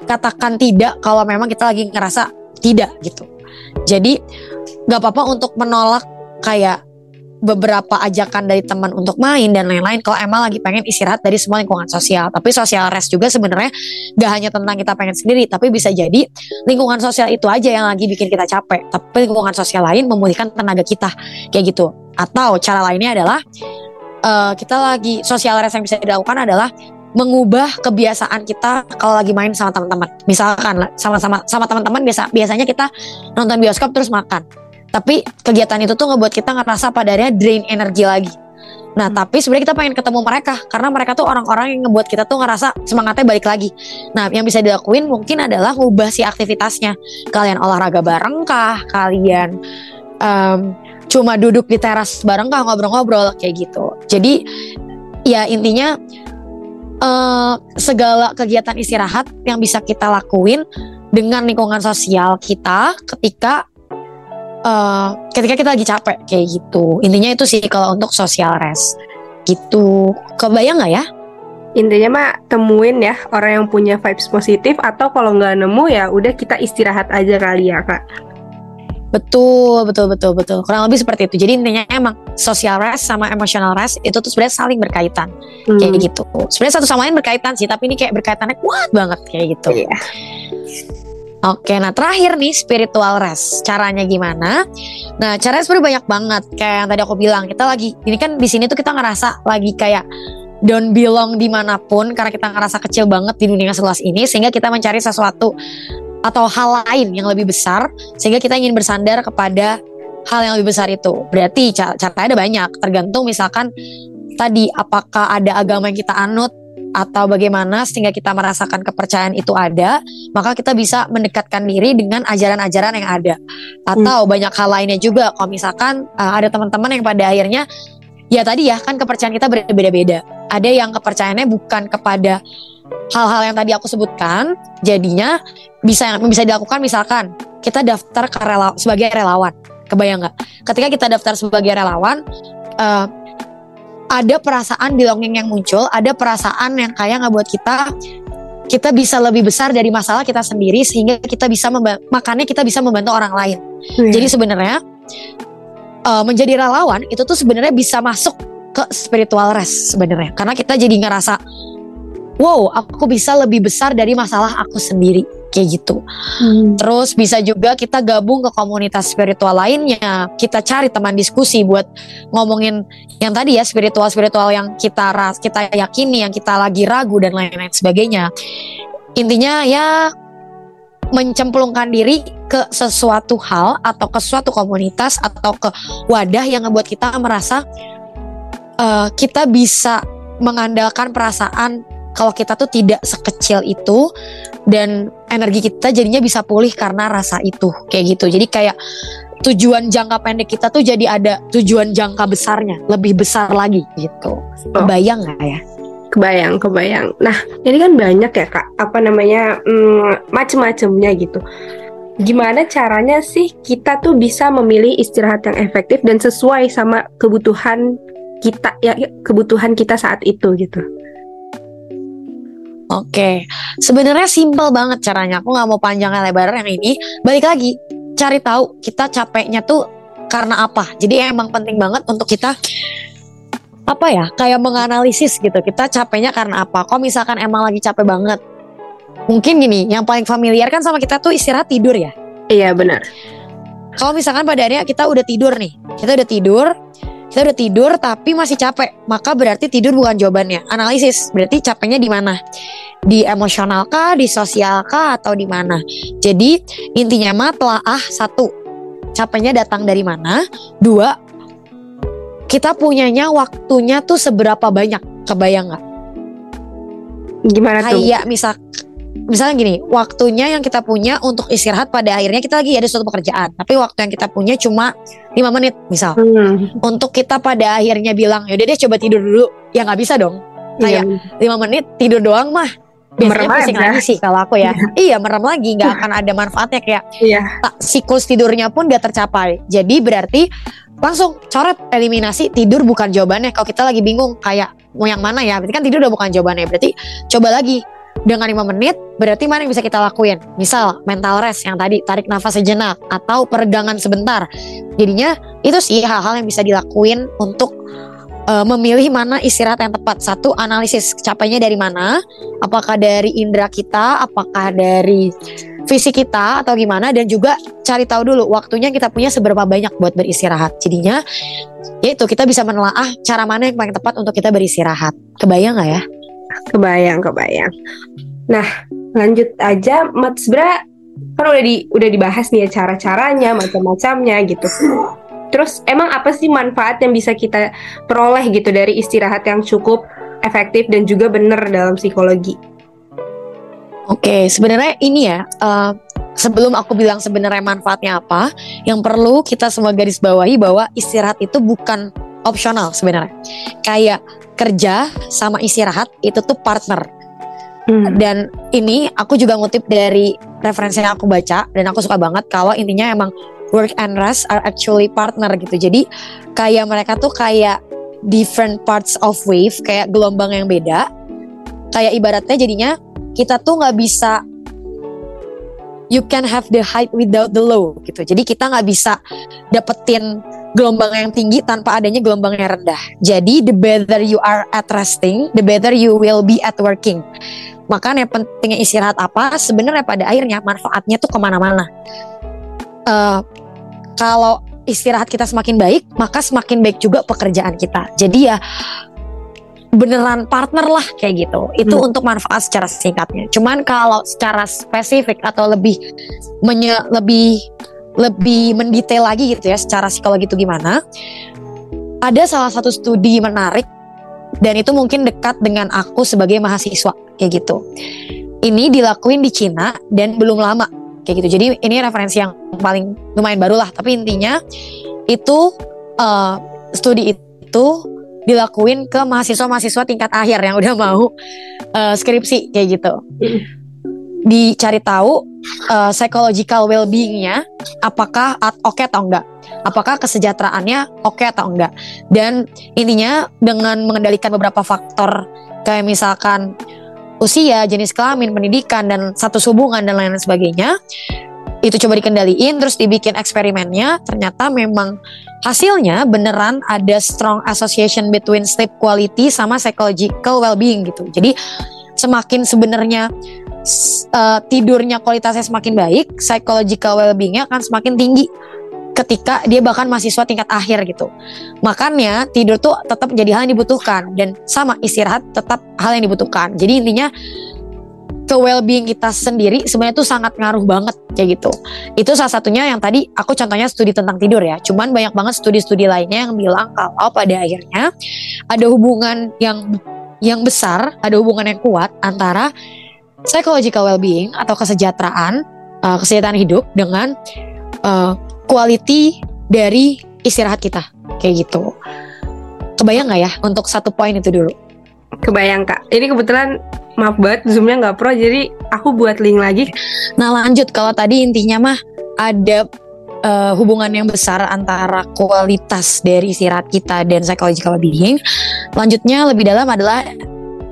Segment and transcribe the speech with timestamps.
[0.09, 3.29] Katakan tidak kalau memang kita lagi ngerasa tidak gitu.
[3.87, 4.19] Jadi
[4.89, 6.03] gak apa-apa untuk menolak
[6.41, 6.89] kayak
[7.39, 10.03] beberapa ajakan dari teman untuk main dan lain-lain.
[10.03, 12.31] Kalau emang lagi pengen istirahat dari semua lingkungan sosial.
[12.35, 13.71] Tapi sosial rest juga sebenarnya
[14.19, 16.27] gak hanya tentang kita pengen sendiri tapi bisa jadi
[16.67, 18.91] lingkungan sosial itu aja yang lagi bikin kita capek.
[18.91, 21.11] Tapi lingkungan sosial lain memulihkan tenaga kita.
[21.55, 21.95] Kayak gitu.
[22.19, 23.39] Atau cara lainnya adalah
[24.27, 26.69] uh, kita lagi sosial rest yang bisa dilakukan adalah
[27.17, 30.11] mengubah kebiasaan kita kalau lagi main sama teman-teman.
[30.27, 32.91] Misalkan sama-sama sama teman-teman biasa biasanya kita
[33.39, 34.45] nonton bioskop terus makan
[34.89, 38.35] tapi kegiatan itu tuh ngebuat kita ngerasa pada akhirnya drain energi lagi
[38.99, 39.15] Nah, hmm.
[39.15, 42.75] tapi sebenarnya kita pengen ketemu mereka karena mereka tuh orang-orang yang ngebuat kita tuh ngerasa
[42.83, 43.71] semangatnya balik lagi.
[44.11, 46.99] Nah, yang bisa dilakuin mungkin adalah ngubah si aktivitasnya.
[47.31, 48.83] Kalian olahraga bareng kah?
[48.91, 49.63] Kalian
[50.19, 50.75] um,
[51.07, 53.95] cuma duduk di teras bareng kah ngobrol-ngobrol kayak gitu.
[54.11, 54.43] Jadi
[55.23, 55.95] ya intinya
[56.99, 60.67] uh, segala kegiatan istirahat yang bisa kita lakuin
[61.15, 63.65] dengan lingkungan sosial kita ketika
[64.65, 68.99] uh, ketika kita lagi capek kayak gitu intinya itu sih kalau untuk social rest
[69.47, 71.05] gitu kebayang nggak ya
[71.77, 76.33] intinya mah temuin ya orang yang punya vibes positif atau kalau nggak nemu ya udah
[76.33, 78.03] kita istirahat aja kali ya kak
[79.09, 80.61] Betul, betul, betul, betul.
[80.69, 81.41] Kurang lebih seperti itu.
[81.41, 85.33] Jadi intinya emang social rest sama emotional rest itu tuh sebenarnya saling berkaitan.
[85.65, 85.81] Hmm.
[85.81, 86.29] Kayak gitu.
[86.53, 89.89] Sebenarnya satu sama lain berkaitan sih, tapi ini kayak berkaitannya kuat banget kayak gitu.
[89.89, 89.97] Iya.
[91.39, 93.63] Oke, nah terakhir nih spiritual rest.
[93.63, 94.67] Caranya gimana?
[95.23, 96.43] Nah, caranya sebenarnya banyak banget.
[96.59, 99.71] Kayak yang tadi aku bilang, kita lagi ini kan di sini tuh kita ngerasa lagi
[99.79, 100.03] kayak
[100.67, 104.51] don't belong di mana pun karena kita ngerasa kecil banget di dunia seluas ini sehingga
[104.51, 105.55] kita mencari sesuatu
[106.27, 107.87] atau hal lain yang lebih besar
[108.19, 109.79] sehingga kita ingin bersandar kepada
[110.27, 111.23] hal yang lebih besar itu.
[111.31, 113.71] Berarti caranya ada banyak, tergantung misalkan
[114.35, 116.51] tadi apakah ada agama yang kita anut
[116.93, 120.01] atau bagaimana sehingga kita merasakan kepercayaan itu ada,
[120.33, 123.35] maka kita bisa mendekatkan diri dengan ajaran-ajaran yang ada.
[123.85, 124.31] Atau hmm.
[124.31, 125.33] banyak hal lainnya juga.
[125.37, 127.63] Kalau misalkan uh, ada teman-teman yang pada akhirnya
[128.29, 130.25] ya tadi ya kan kepercayaan kita berbeda-beda.
[130.49, 132.41] Ada yang kepercayaannya bukan kepada
[133.13, 135.41] hal-hal yang tadi aku sebutkan, jadinya
[135.85, 139.53] bisa yang bisa dilakukan misalkan kita daftar ke rela, sebagai relawan.
[139.89, 140.35] Kebayang nggak?
[140.69, 142.21] Ketika kita daftar sebagai relawan,
[142.77, 143.09] uh,
[144.09, 147.77] ada perasaan belonging yang muncul, ada perasaan yang kayak nggak buat kita
[148.69, 151.73] kita bisa lebih besar dari masalah kita sendiri sehingga kita bisa
[152.13, 153.59] makanya kita bisa membantu orang lain.
[153.97, 154.13] Hmm.
[154.13, 154.85] Jadi sebenarnya
[156.05, 158.37] uh, menjadi relawan itu tuh sebenarnya bisa masuk
[158.73, 161.41] ke spiritual rest sebenarnya karena kita jadi ngerasa
[162.37, 166.05] wow aku bisa lebih besar dari masalah aku sendiri kayak gitu.
[166.05, 166.77] Hmm.
[166.77, 170.29] Terus bisa juga kita gabung ke komunitas spiritual lainnya.
[170.37, 171.89] Kita cari teman diskusi buat
[172.33, 172.85] ngomongin
[173.19, 177.33] yang tadi ya spiritual spiritual yang kita ras kita yakini, yang kita lagi ragu dan
[177.33, 178.29] lain-lain sebagainya.
[179.17, 180.13] Intinya ya
[181.09, 185.73] mencemplungkan diri ke sesuatu hal atau ke suatu komunitas atau ke
[186.09, 187.65] wadah yang ngebuat kita merasa
[188.77, 190.05] uh, kita bisa
[190.41, 191.85] mengandalkan perasaan
[192.17, 194.13] kalau kita tuh tidak sekecil itu
[194.65, 198.27] dan energi kita jadinya bisa pulih karena rasa itu kayak gitu.
[198.29, 198.77] Jadi kayak
[199.47, 204.35] tujuan jangka pendek kita tuh jadi ada tujuan jangka besarnya lebih besar lagi gitu.
[204.39, 204.73] Oh.
[204.75, 205.61] kebayang nggak ya?
[206.09, 207.07] Kebayang kebayang.
[207.21, 208.67] Nah ini kan banyak ya kak.
[208.81, 211.41] Apa namanya hmm, macem-macemnya gitu.
[212.19, 217.95] Gimana caranya sih kita tuh bisa memilih istirahat yang efektif dan sesuai sama kebutuhan
[218.43, 218.95] kita ya
[219.27, 220.83] kebutuhan kita saat itu gitu
[222.89, 223.45] Oke,
[223.77, 225.45] sebenarnya simpel banget caranya.
[225.45, 226.97] Aku nggak mau panjang lebar yang ini.
[227.21, 227.77] Balik lagi,
[228.17, 229.85] cari tahu kita capeknya tuh
[230.33, 230.97] karena apa.
[230.97, 232.57] Jadi emang penting banget untuk kita
[233.89, 235.59] apa ya, kayak menganalisis gitu.
[235.61, 236.89] Kita capeknya karena apa?
[236.89, 238.41] Kok misalkan emang lagi capek banget,
[239.29, 242.13] mungkin gini, yang paling familiar kan sama kita tuh istirahat tidur ya.
[242.49, 243.05] Iya benar.
[243.97, 246.67] Kalau misalkan pada akhirnya kita udah tidur nih, kita udah tidur,
[247.29, 250.65] kita udah tidur tapi masih capek, maka berarti tidur bukan jawabannya.
[250.73, 252.41] Analisis, berarti capeknya di mana?
[253.05, 255.77] Di emosional kah, di sosial kah, atau di mana?
[256.25, 256.57] Jadi
[256.97, 258.49] intinya mah telah ah satu,
[259.13, 260.41] capeknya datang dari mana?
[260.81, 261.13] Dua,
[262.49, 265.85] kita punyanya waktunya tuh seberapa banyak kebayang nggak
[267.45, 268.01] Gimana tuh?
[268.03, 268.57] kayak misal
[269.15, 273.53] misalnya gini waktunya yang kita punya untuk istirahat pada akhirnya kita lagi ada suatu pekerjaan
[273.53, 274.93] tapi waktu yang kita punya cuma
[275.33, 279.85] lima menit misal Hmm, untuk kita pada akhirnya bilang yaudah deh coba tidur dulu ya
[279.85, 280.41] nggak bisa dong
[280.79, 281.01] iya.
[281.01, 281.05] kayak
[281.39, 282.69] lima menit tidur doang mah
[283.11, 283.85] biasanya Merem pusing aja.
[283.91, 287.41] lagi sih kalau aku ya iya merem lagi nggak akan ada manfaatnya kayak Iya.
[287.59, 289.59] tak siklus tidurnya pun gak tercapai.
[289.67, 290.47] Jadi berarti
[290.99, 293.51] langsung coret eliminasi tidur bukan jawabannya.
[293.51, 296.67] Kalau kita lagi bingung kayak mau yang mana ya, berarti kan tidur udah bukan jawabannya.
[296.67, 296.91] Berarti
[297.27, 297.83] coba lagi
[298.29, 300.37] dengan 5 menit berarti mana yang bisa kita lakuin?
[300.61, 304.45] Misal mental rest yang tadi tarik nafas sejenak atau peregangan sebentar.
[305.01, 305.33] Jadinya
[305.65, 307.73] itu sih hal-hal yang bisa dilakuin untuk
[308.45, 310.21] eh, memilih mana istirahat yang tepat.
[310.21, 312.21] Satu analisis capainya dari mana?
[312.61, 314.21] Apakah dari indera kita?
[314.21, 315.33] Apakah dari
[315.89, 320.13] fisik kita atau gimana dan juga cari tahu dulu waktunya kita punya seberapa banyak buat
[320.13, 320.77] beristirahat.
[320.85, 321.25] Jadinya
[322.05, 325.17] yaitu kita bisa menelaah cara mana yang paling tepat untuk kita beristirahat.
[325.41, 326.03] Kebayang nggak ya?
[326.67, 327.73] Kebayang, kebayang.
[328.51, 328.67] Nah,
[329.15, 330.85] lanjut aja, Mat sebenarnya
[331.35, 334.67] kan udah di udah dibahas nih ya cara-caranya, macam-macamnya gitu.
[335.49, 337.73] Terus emang apa sih manfaat yang bisa kita
[338.05, 340.05] peroleh gitu dari istirahat yang cukup
[340.45, 342.55] efektif dan juga benar dalam psikologi?
[344.09, 345.93] Oke, sebenarnya ini ya eh,
[346.39, 348.55] sebelum aku bilang sebenarnya manfaatnya apa,
[348.87, 352.15] yang perlu kita semua garis bawahi bahwa istirahat itu bukan
[352.49, 353.33] opsional sebenarnya.
[353.85, 354.21] Kayak
[354.59, 357.07] kerja sama istirahat itu tuh partner.
[357.89, 358.19] Hmm.
[358.21, 362.77] Dan ini aku juga ngutip dari referensi yang aku baca dan aku suka banget kalau
[362.77, 363.31] intinya emang
[363.73, 365.79] work and rest are actually partner gitu.
[365.79, 366.05] Jadi
[366.53, 367.81] kayak mereka tuh kayak
[368.27, 371.09] different parts of wave, kayak gelombang yang beda.
[371.95, 372.91] Kayak ibaratnya jadinya
[373.33, 374.45] kita tuh nggak bisa
[376.13, 378.25] you can have the height without the low gitu.
[378.25, 379.21] Jadi kita nggak bisa
[379.73, 380.41] dapetin
[380.77, 383.03] gelombang yang tinggi tanpa adanya gelombang yang rendah.
[383.25, 387.25] Jadi the better you are at resting, the better you will be at working.
[387.89, 389.57] Makanya pentingnya istirahat apa?
[389.57, 391.89] Sebenarnya pada akhirnya manfaatnya tuh ke mana-mana.
[393.09, 393.41] Eh,
[394.21, 398.13] kalau istirahat kita semakin baik, maka semakin baik juga pekerjaan kita.
[398.21, 398.61] Jadi ya
[399.89, 401.73] beneran partner lah kayak gitu.
[401.81, 402.13] Itu Hmm.
[402.13, 403.49] untuk manfaat secara singkatnya.
[403.49, 405.97] Cuman kalau secara spesifik atau lebih
[406.61, 407.57] menye- lebih
[408.17, 411.05] lebih mendetail lagi gitu ya secara psikologi itu gimana?
[412.19, 413.87] Ada salah satu studi menarik
[414.59, 417.85] dan itu mungkin dekat dengan aku sebagai mahasiswa kayak gitu.
[418.59, 420.89] Ini dilakuin di Cina dan belum lama
[421.23, 421.49] kayak gitu.
[421.61, 423.93] Jadi ini referensi yang paling lumayan baru lah.
[423.95, 424.59] Tapi intinya
[425.31, 425.59] itu
[426.19, 426.55] eh,
[426.97, 427.87] studi itu
[428.49, 431.31] dilakuin ke mahasiswa-mahasiswa tingkat akhir yang udah mau
[431.95, 433.13] eh, skripsi kayak gitu.
[434.49, 435.45] Dicari tahu
[435.93, 437.69] eh, psychological well-beingnya
[438.01, 439.45] apakah oke atau enggak.
[439.85, 441.93] Apakah kesejahteraannya oke atau enggak.
[442.33, 442.65] Dan
[442.97, 445.45] intinya dengan mengendalikan beberapa faktor
[445.85, 446.73] kayak misalkan
[447.39, 450.99] usia, jenis kelamin, pendidikan dan status hubungan dan lain-lain sebagainya
[451.79, 455.23] itu coba dikendaliin terus dibikin eksperimennya ternyata memang
[455.63, 461.55] hasilnya beneran ada strong association between sleep quality sama psychological well-being gitu jadi
[462.19, 463.31] semakin sebenarnya
[464.31, 468.47] eh, tidurnya kualitasnya semakin baik psychological well-beingnya akan semakin tinggi
[469.17, 471.27] ketika dia bahkan mahasiswa tingkat akhir gitu
[471.83, 476.79] makanya tidur tuh tetap menjadi hal yang dibutuhkan dan sama istirahat tetap hal yang dibutuhkan
[476.79, 477.27] jadi intinya
[478.49, 481.69] ke well-being kita sendiri sebenarnya tuh sangat ngaruh banget kayak gitu.
[482.17, 484.81] Itu salah satunya yang tadi aku contohnya studi tentang tidur ya.
[484.81, 488.09] Cuman banyak banget studi-studi lainnya yang bilang kalau pada akhirnya
[488.65, 489.93] ada hubungan yang
[490.41, 492.73] yang besar, ada hubungan yang kuat antara
[493.47, 495.63] psychological well-being atau kesejahteraan
[496.03, 497.39] uh, kesehatan hidup dengan
[498.03, 498.35] uh,
[498.67, 499.39] quality
[499.71, 501.07] dari istirahat kita
[501.39, 501.95] kayak gitu.
[502.99, 504.73] Kebayang nggak ya untuk satu poin itu dulu?
[505.45, 506.09] Kebayang kak.
[506.11, 506.83] Ini kebetulan
[507.15, 509.85] maaf banget zoomnya nggak pro, jadi aku buat link lagi.
[510.35, 511.99] Nah lanjut kalau tadi intinya mah
[512.39, 512.91] ada
[513.43, 518.39] eh, hubungan yang besar antara kualitas dari istirahat kita dan psychological being.
[518.99, 520.27] Lanjutnya lebih dalam adalah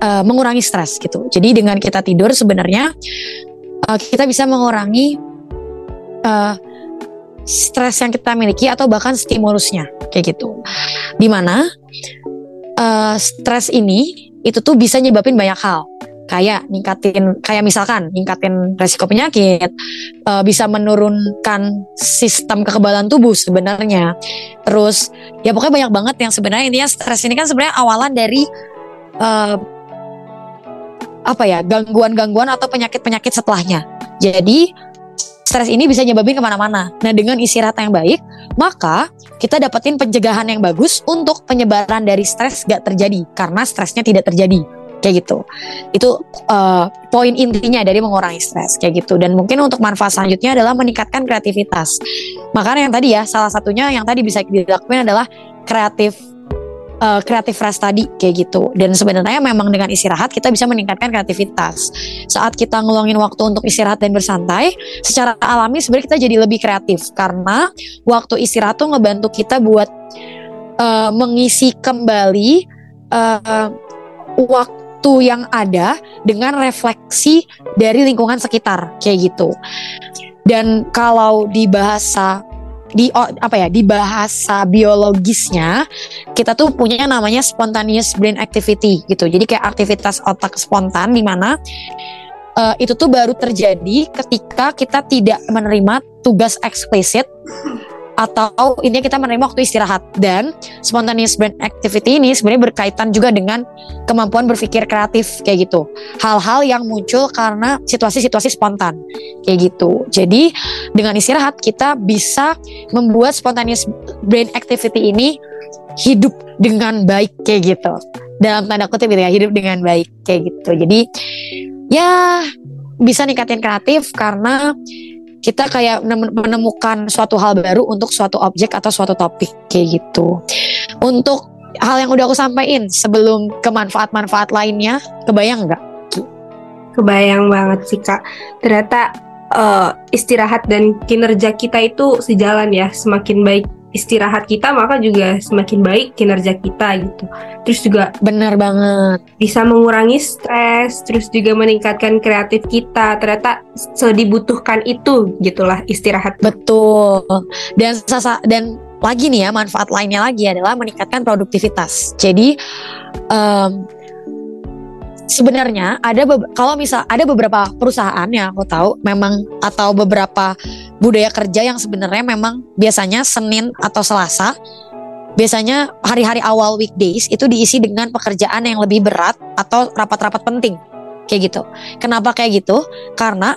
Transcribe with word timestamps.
eh, 0.00 0.22
mengurangi 0.22 0.62
stres 0.62 0.98
gitu. 1.00 1.28
Jadi 1.28 1.62
dengan 1.62 1.76
kita 1.80 2.00
tidur 2.00 2.32
sebenarnya 2.32 2.92
eh, 3.87 3.98
kita 3.98 4.24
bisa 4.28 4.44
mengurangi 4.44 5.16
eh, 6.24 6.54
stres 7.46 8.02
yang 8.02 8.11
kita 8.11 8.35
miliki 8.35 8.66
atau 8.66 8.90
bahkan 8.90 9.14
stimulusnya 9.14 9.87
kayak 10.11 10.37
gitu. 10.37 10.61
Di 11.16 11.28
mana 11.30 11.66
eh, 12.76 13.16
stres 13.16 13.70
ini 13.72 14.32
itu 14.47 14.62
tuh 14.62 14.78
bisa 14.78 15.03
nyebabin 15.03 15.34
banyak 15.34 15.59
hal 15.59 15.86
kayak 16.26 16.66
ningkatin 16.66 17.38
kayak 17.40 17.62
misalkan 17.62 18.11
ningkatin 18.11 18.74
resiko 18.74 19.07
penyakit 19.07 19.70
eh, 20.26 20.42
bisa 20.42 20.66
menurunkan 20.66 21.86
sistem 21.94 22.66
kekebalan 22.66 23.07
tubuh 23.07 23.32
sebenarnya 23.32 24.18
terus 24.66 25.14
ya 25.47 25.55
pokoknya 25.55 25.86
banyak 25.86 25.92
banget 25.94 26.16
yang 26.26 26.32
sebenarnya 26.34 26.66
intinya 26.66 26.88
stres 26.90 27.22
ini 27.24 27.38
kan 27.38 27.47
sebenarnya 27.47 27.74
awalan 27.78 28.12
dari 28.12 28.42
eh, 29.16 29.57
apa 31.27 31.43
ya 31.45 31.59
gangguan-gangguan 31.66 32.47
atau 32.47 32.70
penyakit-penyakit 32.70 33.35
setelahnya. 33.35 33.83
Jadi 34.22 34.70
stres 35.43 35.66
ini 35.66 35.91
bisa 35.91 36.07
nyebabin 36.07 36.39
ke 36.39 36.43
mana-mana. 36.43 36.95
Nah 37.03 37.12
dengan 37.12 37.37
istirahat 37.43 37.77
yang 37.83 37.91
baik 37.91 38.22
maka 38.55 39.11
kita 39.43 39.61
dapetin 39.61 39.99
pencegahan 39.99 40.47
yang 40.49 40.62
bagus 40.62 41.03
untuk 41.05 41.45
penyebaran 41.45 42.07
dari 42.07 42.22
stres 42.24 42.64
gak 42.64 42.87
terjadi 42.87 43.27
karena 43.35 43.66
stresnya 43.66 44.07
tidak 44.07 44.31
terjadi. 44.31 44.62
Kayak 45.05 45.22
gitu. 45.22 45.39
Itu 45.93 46.24
uh, 46.49 46.89
poin 47.12 47.31
intinya 47.37 47.85
dari 47.85 48.01
mengurangi 48.01 48.41
stres 48.41 48.81
kayak 48.81 49.05
gitu. 49.05 49.20
Dan 49.20 49.37
mungkin 49.37 49.61
untuk 49.61 49.79
manfaat 49.79 50.16
selanjutnya 50.16 50.57
adalah 50.57 50.72
meningkatkan 50.72 51.22
kreativitas. 51.29 52.01
Makanya 52.57 52.89
yang 52.89 52.95
tadi 52.97 53.09
ya 53.12 53.22
salah 53.29 53.53
satunya 53.53 53.93
yang 53.93 54.09
tadi 54.09 54.24
bisa 54.24 54.41
dilakukan 54.43 55.05
adalah 55.05 55.29
kreatif 55.68 56.16
uh, 57.01 57.20
kreatif 57.22 57.59
rest 57.61 57.82
tadi 57.82 58.09
kayak 58.16 58.47
gitu. 58.47 58.72
Dan 58.72 58.92
sebenarnya 58.97 59.40
memang 59.42 59.68
dengan 59.72 59.90
istirahat 59.90 60.32
kita 60.32 60.49
bisa 60.53 60.64
meningkatkan 60.64 61.12
kreativitas. 61.12 61.90
Saat 62.30 62.57
kita 62.57 62.80
ngeluangin 62.80 63.18
waktu 63.20 63.42
untuk 63.57 63.64
istirahat 63.66 64.01
dan 64.01 64.12
bersantai 64.12 64.76
secara 65.05 65.36
alami 65.40 65.80
sebenarnya 65.80 66.14
kita 66.14 66.18
jadi 66.20 66.36
lebih 66.47 66.59
kreatif. 66.62 67.12
Karena 67.12 67.68
waktu 68.07 68.40
istirahat 68.40 68.80
tuh 68.80 68.92
ngebantu 68.92 69.28
kita 69.32 69.61
buat 69.61 69.88
uh, 70.80 71.11
mengisi 71.12 71.74
kembali 71.76 72.53
uh, 73.12 73.68
waktu 74.36 75.12
yang 75.22 75.47
ada 75.55 75.97
dengan 76.26 76.59
refleksi 76.59 77.47
dari 77.78 78.05
lingkungan 78.05 78.40
sekitar 78.40 78.99
kayak 79.03 79.32
gitu. 79.32 79.53
Dan 80.47 80.86
kalau 80.94 81.51
di 81.51 81.66
bahasa 81.66 82.45
di 82.97 83.12
apa 83.12 83.57
ya 83.61 83.68
di 83.68 83.84
bahasa 83.84 84.64
biologisnya 84.64 85.84
kita 86.32 86.57
tuh 86.57 86.72
punya 86.72 87.05
namanya 87.05 87.44
spontaneous 87.44 88.16
brain 88.16 88.40
activity 88.40 89.05
gitu. 89.05 89.28
Jadi 89.28 89.44
kayak 89.44 89.76
aktivitas 89.76 90.24
otak 90.24 90.57
spontan 90.57 91.12
di 91.12 91.20
mana 91.20 91.61
uh, 92.57 92.74
itu 92.80 92.97
tuh 92.97 93.12
baru 93.12 93.36
terjadi 93.36 94.09
ketika 94.09 94.72
kita 94.72 95.05
tidak 95.05 95.38
menerima 95.53 96.01
tugas 96.24 96.57
eksplisit 96.64 97.28
atau 98.16 98.80
ini 98.80 99.04
kita 99.04 99.20
menerima 99.20 99.52
waktu 99.52 99.62
istirahat. 99.62 100.02
Dan 100.16 100.56
spontaneous 100.80 101.36
brain 101.36 101.54
activity 101.60 102.16
ini 102.16 102.32
sebenarnya 102.32 102.72
berkaitan 102.72 103.12
juga 103.12 103.28
dengan 103.30 103.62
kemampuan 104.08 104.48
berpikir 104.48 104.88
kreatif 104.88 105.44
kayak 105.44 105.68
gitu. 105.68 105.86
Hal-hal 106.20 106.64
yang 106.64 106.82
muncul 106.88 107.28
karena 107.30 107.78
situasi-situasi 107.84 108.56
spontan 108.56 108.96
kayak 109.44 109.70
gitu. 109.72 110.08
Jadi 110.08 110.50
dengan 110.96 111.14
istirahat 111.14 111.60
kita 111.60 111.94
bisa 112.00 112.56
membuat 112.90 113.36
spontaneous 113.36 113.84
brain 114.24 114.48
activity 114.56 115.12
ini 115.12 115.36
hidup 116.00 116.32
dengan 116.56 117.04
baik 117.04 117.32
kayak 117.44 117.76
gitu. 117.76 117.94
Dalam 118.36 118.68
tanda 118.68 118.84
kutip 118.88 119.08
gitu 119.08 119.22
ya 119.22 119.32
hidup 119.32 119.50
dengan 119.52 119.80
baik 119.80 120.08
kayak 120.24 120.48
gitu. 120.52 120.70
Jadi 120.76 121.00
ya 121.88 122.44
bisa 122.96 123.28
ningkatin 123.28 123.60
kreatif 123.60 124.12
karena 124.12 124.72
kita 125.47 125.70
kayak 125.70 126.03
menemukan 126.34 127.07
suatu 127.07 127.38
hal 127.38 127.55
baru 127.55 127.86
untuk 127.86 128.11
suatu 128.11 128.34
objek 128.42 128.74
atau 128.74 128.90
suatu 128.90 129.14
topik 129.14 129.70
kayak 129.70 130.03
gitu. 130.03 130.42
Untuk 130.99 131.47
hal 131.78 132.03
yang 132.03 132.11
udah 132.11 132.26
aku 132.26 132.34
sampaikan 132.34 132.90
sebelum 132.90 133.55
ke 133.62 133.70
manfaat-manfaat 133.70 134.51
lainnya, 134.51 134.99
kebayang 135.22 135.70
nggak? 135.70 135.82
Kebayang 136.99 137.47
banget 137.47 137.80
sih 137.86 138.03
kak. 138.03 138.26
Ternyata 138.59 139.14
uh, 139.55 139.94
istirahat 140.11 140.66
dan 140.66 140.99
kinerja 141.07 141.55
kita 141.55 141.78
itu 141.78 142.18
sejalan 142.18 142.74
ya. 142.74 142.90
Semakin 142.90 143.47
baik 143.47 143.70
istirahat 143.97 144.44
kita 144.44 144.76
maka 144.76 145.01
juga 145.01 145.40
semakin 145.40 145.80
baik 145.80 146.07
kinerja 146.20 146.61
kita 146.61 147.01
gitu. 147.01 147.24
Terus 147.64 147.80
juga 147.80 148.12
benar 148.20 148.61
banget 148.61 149.24
bisa 149.40 149.64
mengurangi 149.64 150.20
stres, 150.20 151.01
terus 151.09 151.32
juga 151.32 151.57
meningkatkan 151.57 152.20
kreatif 152.20 152.62
kita. 152.68 153.16
Ternyata 153.16 153.64
sedibutuhkan 153.97 154.84
itu 154.84 155.32
gitulah 155.40 155.80
istirahat. 155.88 156.36
Betul. 156.44 157.24
Dan 157.80 157.97
sasa 158.05 158.38
dan 158.44 158.76
lagi 159.01 159.28
nih 159.28 159.49
ya 159.49 159.51
manfaat 159.53 159.88
lainnya 159.92 160.24
lagi 160.24 160.44
adalah 160.49 160.76
meningkatkan 160.76 161.24
produktivitas. 161.24 162.16
Jadi 162.16 162.57
um, 163.32 163.88
sebenarnya 165.27 165.99
ada 166.01 166.22
kalau 166.55 166.79
misal 166.79 167.03
ada 167.11 167.27
beberapa 167.27 167.66
perusahaan 167.77 168.31
yang 168.31 168.55
aku 168.55 168.64
tahu 168.66 168.89
memang 169.03 169.43
atau 169.61 169.91
beberapa 169.93 170.55
budaya 171.03 171.29
kerja 171.35 171.66
yang 171.66 171.79
sebenarnya 171.79 172.22
memang 172.22 172.62
biasanya 172.79 173.27
Senin 173.27 173.74
atau 173.83 174.03
Selasa 174.07 174.55
biasanya 175.37 175.93
hari-hari 176.01 176.41
awal 176.41 176.81
weekdays 176.81 177.29
itu 177.29 177.45
diisi 177.45 177.77
dengan 177.83 178.09
pekerjaan 178.09 178.64
yang 178.64 178.81
lebih 178.81 179.05
berat 179.05 179.37
atau 179.61 179.93
rapat-rapat 179.93 180.41
penting 180.43 180.81
kayak 181.29 181.53
gitu. 181.53 181.62
Kenapa 182.01 182.33
kayak 182.33 182.64
gitu? 182.64 182.81
Karena 183.14 183.53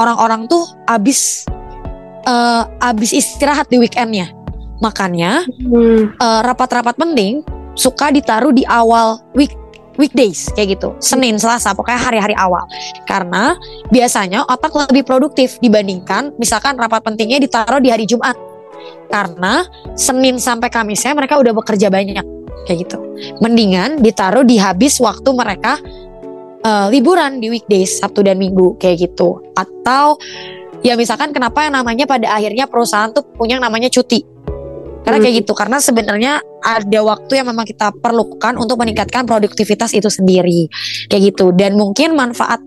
orang-orang 0.00 0.50
tuh 0.50 0.66
abis 0.88 1.46
uh, 2.26 2.66
abis 2.82 3.14
istirahat 3.14 3.70
di 3.70 3.78
weekendnya, 3.78 4.34
makanya 4.82 5.46
hmm. 5.46 6.18
uh, 6.18 6.40
rapat-rapat 6.42 6.98
penting 6.98 7.46
suka 7.76 8.10
ditaruh 8.10 8.50
di 8.50 8.64
awal 8.66 9.20
week 9.36 9.52
weekdays 9.96 10.48
kayak 10.52 10.78
gitu. 10.78 10.94
Senin 11.02 11.36
Selasa 11.36 11.72
pokoknya 11.72 12.00
hari-hari 12.00 12.36
awal. 12.36 12.64
Karena 13.04 13.56
biasanya 13.90 14.44
otak 14.48 14.72
lebih 14.88 15.04
produktif 15.04 15.60
dibandingkan 15.60 16.36
misalkan 16.40 16.76
rapat 16.76 17.04
pentingnya 17.04 17.40
ditaruh 17.42 17.80
di 17.80 17.90
hari 17.92 18.04
Jumat. 18.08 18.36
Karena 19.10 19.66
Senin 19.98 20.38
sampai 20.38 20.70
Kamisnya 20.70 21.16
mereka 21.16 21.40
udah 21.40 21.52
bekerja 21.56 21.90
banyak 21.90 22.24
kayak 22.66 22.78
gitu. 22.86 22.98
Mendingan 23.40 24.02
ditaruh 24.02 24.42
di 24.42 24.58
habis 24.60 24.98
waktu 24.98 25.30
mereka 25.32 25.78
uh, 26.66 26.86
liburan 26.90 27.38
di 27.38 27.48
weekdays 27.50 27.98
Sabtu 28.02 28.26
dan 28.26 28.36
Minggu 28.36 28.76
kayak 28.76 29.10
gitu. 29.10 29.40
Atau 29.54 30.18
ya 30.82 30.98
misalkan 30.98 31.30
kenapa 31.30 31.64
yang 31.64 31.78
namanya 31.78 32.04
pada 32.04 32.34
akhirnya 32.34 32.66
perusahaan 32.66 33.10
tuh 33.14 33.24
punya 33.34 33.56
yang 33.56 33.64
namanya 33.64 33.88
cuti 33.88 34.35
karena 35.06 35.22
kayak 35.22 35.34
hmm. 35.38 35.42
gitu, 35.46 35.52
karena 35.54 35.78
sebenarnya 35.78 36.32
ada 36.66 37.00
waktu 37.06 37.38
yang 37.38 37.46
memang 37.54 37.62
kita 37.62 37.94
perlukan 38.02 38.58
untuk 38.58 38.74
meningkatkan 38.82 39.22
produktivitas 39.22 39.94
itu 39.94 40.10
sendiri. 40.10 40.66
Kayak 41.06 41.22
gitu. 41.30 41.54
Dan 41.54 41.78
mungkin 41.78 42.18
manfaat 42.18 42.58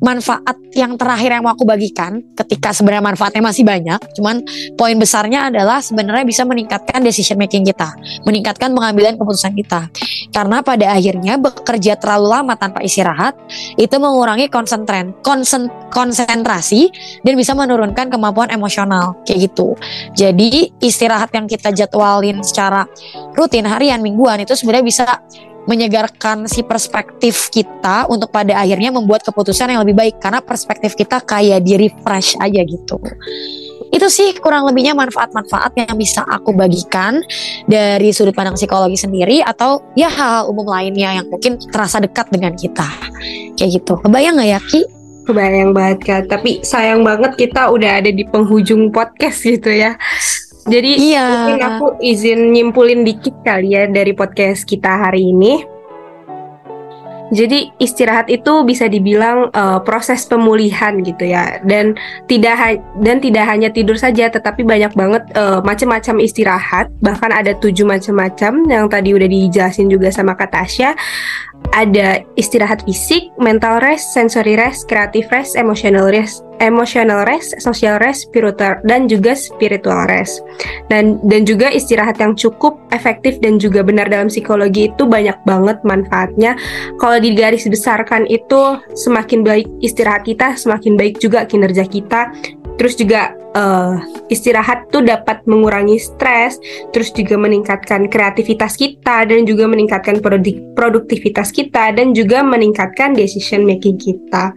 manfaat 0.00 0.56
yang 0.74 0.96
terakhir 0.96 1.36
yang 1.38 1.44
mau 1.44 1.52
aku 1.52 1.68
bagikan 1.68 2.24
ketika 2.36 2.72
sebenarnya 2.72 3.04
manfaatnya 3.14 3.42
masih 3.44 3.64
banyak 3.64 4.00
cuman 4.16 4.40
poin 4.74 4.96
besarnya 4.96 5.52
adalah 5.52 5.84
sebenarnya 5.84 6.24
bisa 6.24 6.42
meningkatkan 6.48 7.04
decision 7.04 7.36
making 7.36 7.64
kita 7.68 7.92
meningkatkan 8.24 8.72
pengambilan 8.72 9.14
keputusan 9.16 9.52
kita. 9.56 9.88
Karena 10.30 10.62
pada 10.62 10.94
akhirnya 10.94 11.36
bekerja 11.40 11.98
terlalu 11.98 12.26
lama 12.30 12.54
tanpa 12.54 12.84
istirahat 12.84 13.34
itu 13.76 13.96
mengurangi 13.98 14.46
konsentren 14.46 15.12
konsen, 15.24 15.68
konsentrasi 15.90 16.90
dan 17.26 17.34
bisa 17.34 17.52
menurunkan 17.56 18.08
kemampuan 18.12 18.50
emosional 18.52 19.18
kayak 19.26 19.50
gitu. 19.50 19.74
Jadi 20.14 20.70
istirahat 20.78 21.34
yang 21.34 21.50
kita 21.50 21.74
jadwalin 21.74 22.40
secara 22.46 22.86
rutin 23.34 23.66
harian 23.66 24.00
mingguan 24.00 24.42
itu 24.42 24.54
sebenarnya 24.54 24.86
bisa 24.86 25.06
menyegarkan 25.68 26.48
si 26.48 26.64
perspektif 26.64 27.52
kita 27.52 28.08
untuk 28.08 28.32
pada 28.32 28.56
akhirnya 28.60 28.94
membuat 28.94 29.24
keputusan 29.26 29.72
yang 29.72 29.80
lebih 29.84 29.96
baik 29.96 30.16
karena 30.22 30.40
perspektif 30.40 30.96
kita 30.96 31.20
kayak 31.20 31.60
di 31.60 31.76
refresh 31.76 32.36
aja 32.40 32.60
gitu. 32.64 32.96
Itu 33.90 34.06
sih 34.06 34.30
kurang 34.38 34.70
lebihnya 34.70 34.94
manfaat-manfaat 34.94 35.74
yang 35.74 35.98
bisa 35.98 36.22
aku 36.22 36.54
bagikan 36.54 37.18
dari 37.66 38.14
sudut 38.14 38.32
pandang 38.32 38.54
psikologi 38.54 38.94
sendiri 38.94 39.42
atau 39.42 39.82
ya 39.98 40.06
hal, 40.06 40.46
-hal 40.46 40.50
umum 40.54 40.64
lainnya 40.70 41.20
yang 41.20 41.26
mungkin 41.26 41.58
terasa 41.58 41.98
dekat 41.98 42.30
dengan 42.30 42.54
kita. 42.54 42.86
Kayak 43.58 43.82
gitu. 43.82 43.98
Kebayang 43.98 44.38
gak 44.38 44.48
ya 44.48 44.60
Ki? 44.62 44.86
Kebayang 45.26 45.76
banget 45.76 45.98
Kak, 46.06 46.22
tapi 46.32 46.62
sayang 46.64 47.02
banget 47.02 47.36
kita 47.36 47.70
udah 47.70 48.02
ada 48.02 48.10
di 48.10 48.24
penghujung 48.24 48.94
podcast 48.94 49.42
gitu 49.42 49.68
ya. 49.70 49.98
Jadi 50.70 51.10
iya. 51.10 51.26
mungkin 51.26 51.58
aku 51.66 51.86
izin 51.98 52.54
nyimpulin 52.54 53.02
dikit 53.02 53.34
kali 53.42 53.74
ya 53.74 53.90
dari 53.90 54.14
podcast 54.14 54.62
kita 54.62 55.10
hari 55.10 55.34
ini. 55.34 55.66
Jadi 57.30 57.70
istirahat 57.78 58.26
itu 58.26 58.66
bisa 58.66 58.90
dibilang 58.90 59.54
uh, 59.54 59.78
proses 59.86 60.26
pemulihan 60.26 60.98
gitu 60.98 61.30
ya 61.30 61.62
dan 61.62 61.94
tidak 62.26 62.82
dan 63.06 63.22
tidak 63.22 63.46
hanya 63.46 63.70
tidur 63.70 63.94
saja 63.94 64.26
tetapi 64.26 64.66
banyak 64.66 64.90
banget 64.98 65.22
uh, 65.38 65.62
macam-macam 65.62 66.18
istirahat 66.26 66.90
bahkan 66.98 67.30
ada 67.30 67.54
tujuh 67.54 67.86
macam-macam 67.86 68.66
yang 68.66 68.90
tadi 68.90 69.14
udah 69.14 69.30
dijelasin 69.30 69.86
juga 69.86 70.10
sama 70.10 70.34
Kak 70.34 70.50
Tasya 70.50 70.98
ada 71.70 72.26
istirahat 72.34 72.82
fisik, 72.82 73.30
mental 73.38 73.78
rest, 73.78 74.10
sensory 74.10 74.58
rest, 74.58 74.90
creative 74.90 75.30
rest, 75.30 75.54
emotional 75.54 76.10
rest, 76.10 76.42
emotional 76.60 77.26
rest, 77.26 77.56
social 77.58 77.98
rest, 77.98 78.28
spiritual 78.28 78.78
dan 78.84 79.08
juga 79.08 79.34
spiritual 79.34 80.06
rest. 80.06 80.44
Dan 80.92 81.18
dan 81.26 81.48
juga 81.48 81.72
istirahat 81.72 82.20
yang 82.20 82.36
cukup 82.36 82.78
efektif 82.92 83.40
dan 83.40 83.56
juga 83.56 83.80
benar 83.80 84.06
dalam 84.06 84.28
psikologi 84.28 84.92
itu 84.92 85.08
banyak 85.08 85.36
banget 85.48 85.80
manfaatnya. 85.82 86.54
Kalau 87.00 87.18
digaris 87.18 87.66
besarkan 87.66 88.28
itu 88.28 88.78
semakin 88.94 89.42
baik 89.42 89.66
istirahat 89.80 90.28
kita, 90.28 90.54
semakin 90.54 90.94
baik 90.94 91.18
juga 91.18 91.48
kinerja 91.48 91.88
kita 91.88 92.30
terus 92.80 92.96
juga 92.96 93.36
uh, 93.52 94.00
istirahat 94.32 94.88
tuh 94.88 95.04
dapat 95.04 95.44
mengurangi 95.44 96.00
stres, 96.00 96.56
terus 96.96 97.12
juga 97.12 97.36
meningkatkan 97.36 98.08
kreativitas 98.08 98.72
kita 98.80 99.28
dan 99.28 99.44
juga 99.44 99.68
meningkatkan 99.68 100.24
produktivitas 100.72 101.52
kita 101.52 101.92
dan 101.92 102.16
juga 102.16 102.40
meningkatkan 102.40 103.12
decision 103.12 103.68
making 103.68 104.00
kita. 104.00 104.56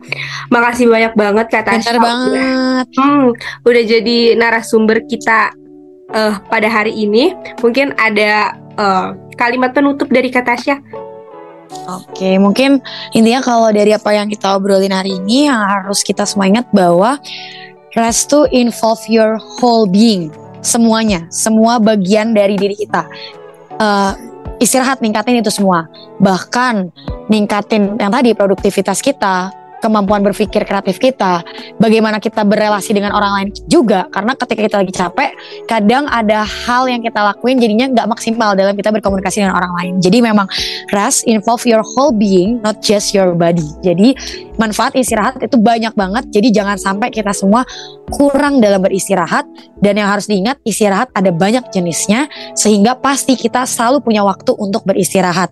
Makasih 0.56 0.88
banyak 0.88 1.14
banget 1.20 1.52
kata 1.52 1.84
Benar 1.94 2.02
banget. 2.02 2.88
Hmm, 2.98 3.28
udah 3.66 3.84
jadi 3.86 4.18
narasumber 4.34 5.06
kita 5.06 5.54
uh, 6.14 6.42
pada 6.50 6.68
hari 6.70 6.94
ini. 6.94 7.34
Mungkin 7.62 7.94
ada 7.98 8.58
uh, 8.78 9.14
kalimat 9.38 9.74
penutup 9.78 10.10
dari 10.10 10.34
Katasha. 10.34 10.82
Oke, 11.90 12.38
mungkin 12.38 12.80
intinya 13.18 13.42
kalau 13.42 13.70
dari 13.74 13.92
apa 13.92 14.14
yang 14.14 14.30
kita 14.30 14.56
obrolin 14.56 14.94
hari 14.94 15.18
ini 15.18 15.50
yang 15.50 15.58
harus 15.58 16.06
kita 16.06 16.24
semua 16.24 16.46
ingat 16.46 16.70
bahwa 16.70 17.18
rest 17.98 18.30
to 18.30 18.46
involve 18.54 19.02
your 19.10 19.42
whole 19.58 19.90
being, 19.90 20.30
semuanya, 20.62 21.26
semua 21.34 21.82
bagian 21.82 22.32
dari 22.32 22.56
diri 22.62 22.78
kita. 22.78 23.10
Uh, 23.82 24.14
istirahat 24.62 25.02
ningkatin 25.02 25.42
itu 25.42 25.50
semua, 25.50 25.90
bahkan 26.22 26.94
ningkatin 27.28 27.98
yang 27.98 28.14
tadi 28.14 28.38
produktivitas 28.38 29.02
kita, 29.02 29.50
kemampuan 29.84 30.24
berpikir 30.24 30.64
kreatif 30.64 30.96
kita, 30.96 31.44
bagaimana 31.76 32.24
kita 32.24 32.48
berrelasi 32.48 32.96
dengan 32.96 33.12
orang 33.12 33.32
lain 33.36 33.50
juga. 33.68 34.08
Karena 34.08 34.32
ketika 34.40 34.62
kita 34.64 34.76
lagi 34.80 34.94
capek, 34.96 35.30
kadang 35.68 36.08
ada 36.08 36.48
hal 36.48 36.88
yang 36.88 37.04
kita 37.04 37.20
lakuin 37.20 37.60
jadinya 37.60 37.92
nggak 37.92 38.08
maksimal 38.08 38.56
dalam 38.56 38.72
kita 38.80 38.96
berkomunikasi 38.96 39.44
dengan 39.44 39.60
orang 39.60 39.74
lain. 39.76 39.94
Jadi 40.00 40.24
memang 40.24 40.48
rest 40.96 41.28
involve 41.28 41.68
your 41.68 41.84
whole 41.84 42.16
being, 42.16 42.64
not 42.64 42.80
just 42.80 43.12
your 43.12 43.36
body. 43.36 43.68
Jadi 43.84 44.16
manfaat 44.56 44.96
istirahat 44.96 45.36
itu 45.44 45.60
banyak 45.60 45.92
banget. 45.92 46.32
Jadi 46.32 46.56
jangan 46.56 46.80
sampai 46.80 47.12
kita 47.12 47.36
semua 47.36 47.68
kurang 48.08 48.64
dalam 48.64 48.80
beristirahat. 48.80 49.44
Dan 49.84 50.00
yang 50.00 50.08
harus 50.08 50.32
diingat, 50.32 50.64
istirahat 50.64 51.12
ada 51.12 51.28
banyak 51.36 51.68
jenisnya, 51.76 52.32
sehingga 52.56 52.96
pasti 52.96 53.36
kita 53.36 53.68
selalu 53.68 54.00
punya 54.00 54.24
waktu 54.24 54.56
untuk 54.56 54.88
beristirahat 54.88 55.52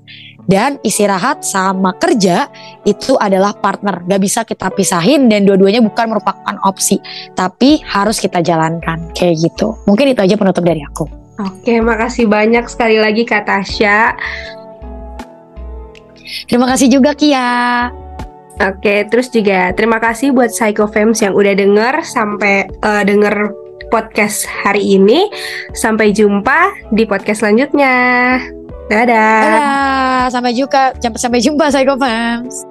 dan 0.49 0.77
istirahat 0.81 1.45
sama 1.45 1.93
kerja 1.97 2.49
itu 2.87 3.17
adalah 3.17 3.53
partner. 3.57 4.01
Gak 4.05 4.21
bisa 4.21 4.39
kita 4.45 4.69
pisahin 4.73 5.29
dan 5.29 5.45
dua-duanya 5.45 5.81
bukan 5.83 6.13
merupakan 6.17 6.55
opsi. 6.65 6.97
Tapi 7.37 7.81
harus 7.85 8.17
kita 8.17 8.41
jalankan 8.41 9.13
kayak 9.13 9.41
gitu. 9.41 9.77
Mungkin 9.85 10.13
itu 10.13 10.21
aja 10.23 10.35
penutup 10.37 10.63
dari 10.65 10.81
aku. 10.81 11.05
Oke 11.41 11.81
makasih 11.81 12.29
banyak 12.29 12.69
sekali 12.69 13.01
lagi 13.01 13.25
Kak 13.25 13.49
Tasya. 13.49 14.13
Terima 16.47 16.69
kasih 16.69 16.87
juga 16.87 17.11
Kia. 17.17 17.89
Oke, 18.61 19.09
terus 19.09 19.33
juga 19.33 19.73
terima 19.73 19.97
kasih 19.97 20.37
buat 20.37 20.53
Psychofems 20.53 21.17
yang 21.25 21.33
udah 21.33 21.53
denger 21.57 22.05
sampai 22.05 22.69
uh, 22.85 23.01
denger 23.01 23.49
podcast 23.89 24.45
hari 24.45 25.01
ini. 25.01 25.33
Sampai 25.73 26.13
jumpa 26.13 26.93
di 26.93 27.09
podcast 27.09 27.41
selanjutnya. 27.41 28.37
Dadah. 28.91 29.39
Dadah. 29.39 30.23
Sampai 30.27 30.51
jumpa. 30.51 30.91
Sampai 31.15 31.39
jumpa 31.39 31.71
Psycho 31.71 31.95
Fans. 31.95 32.70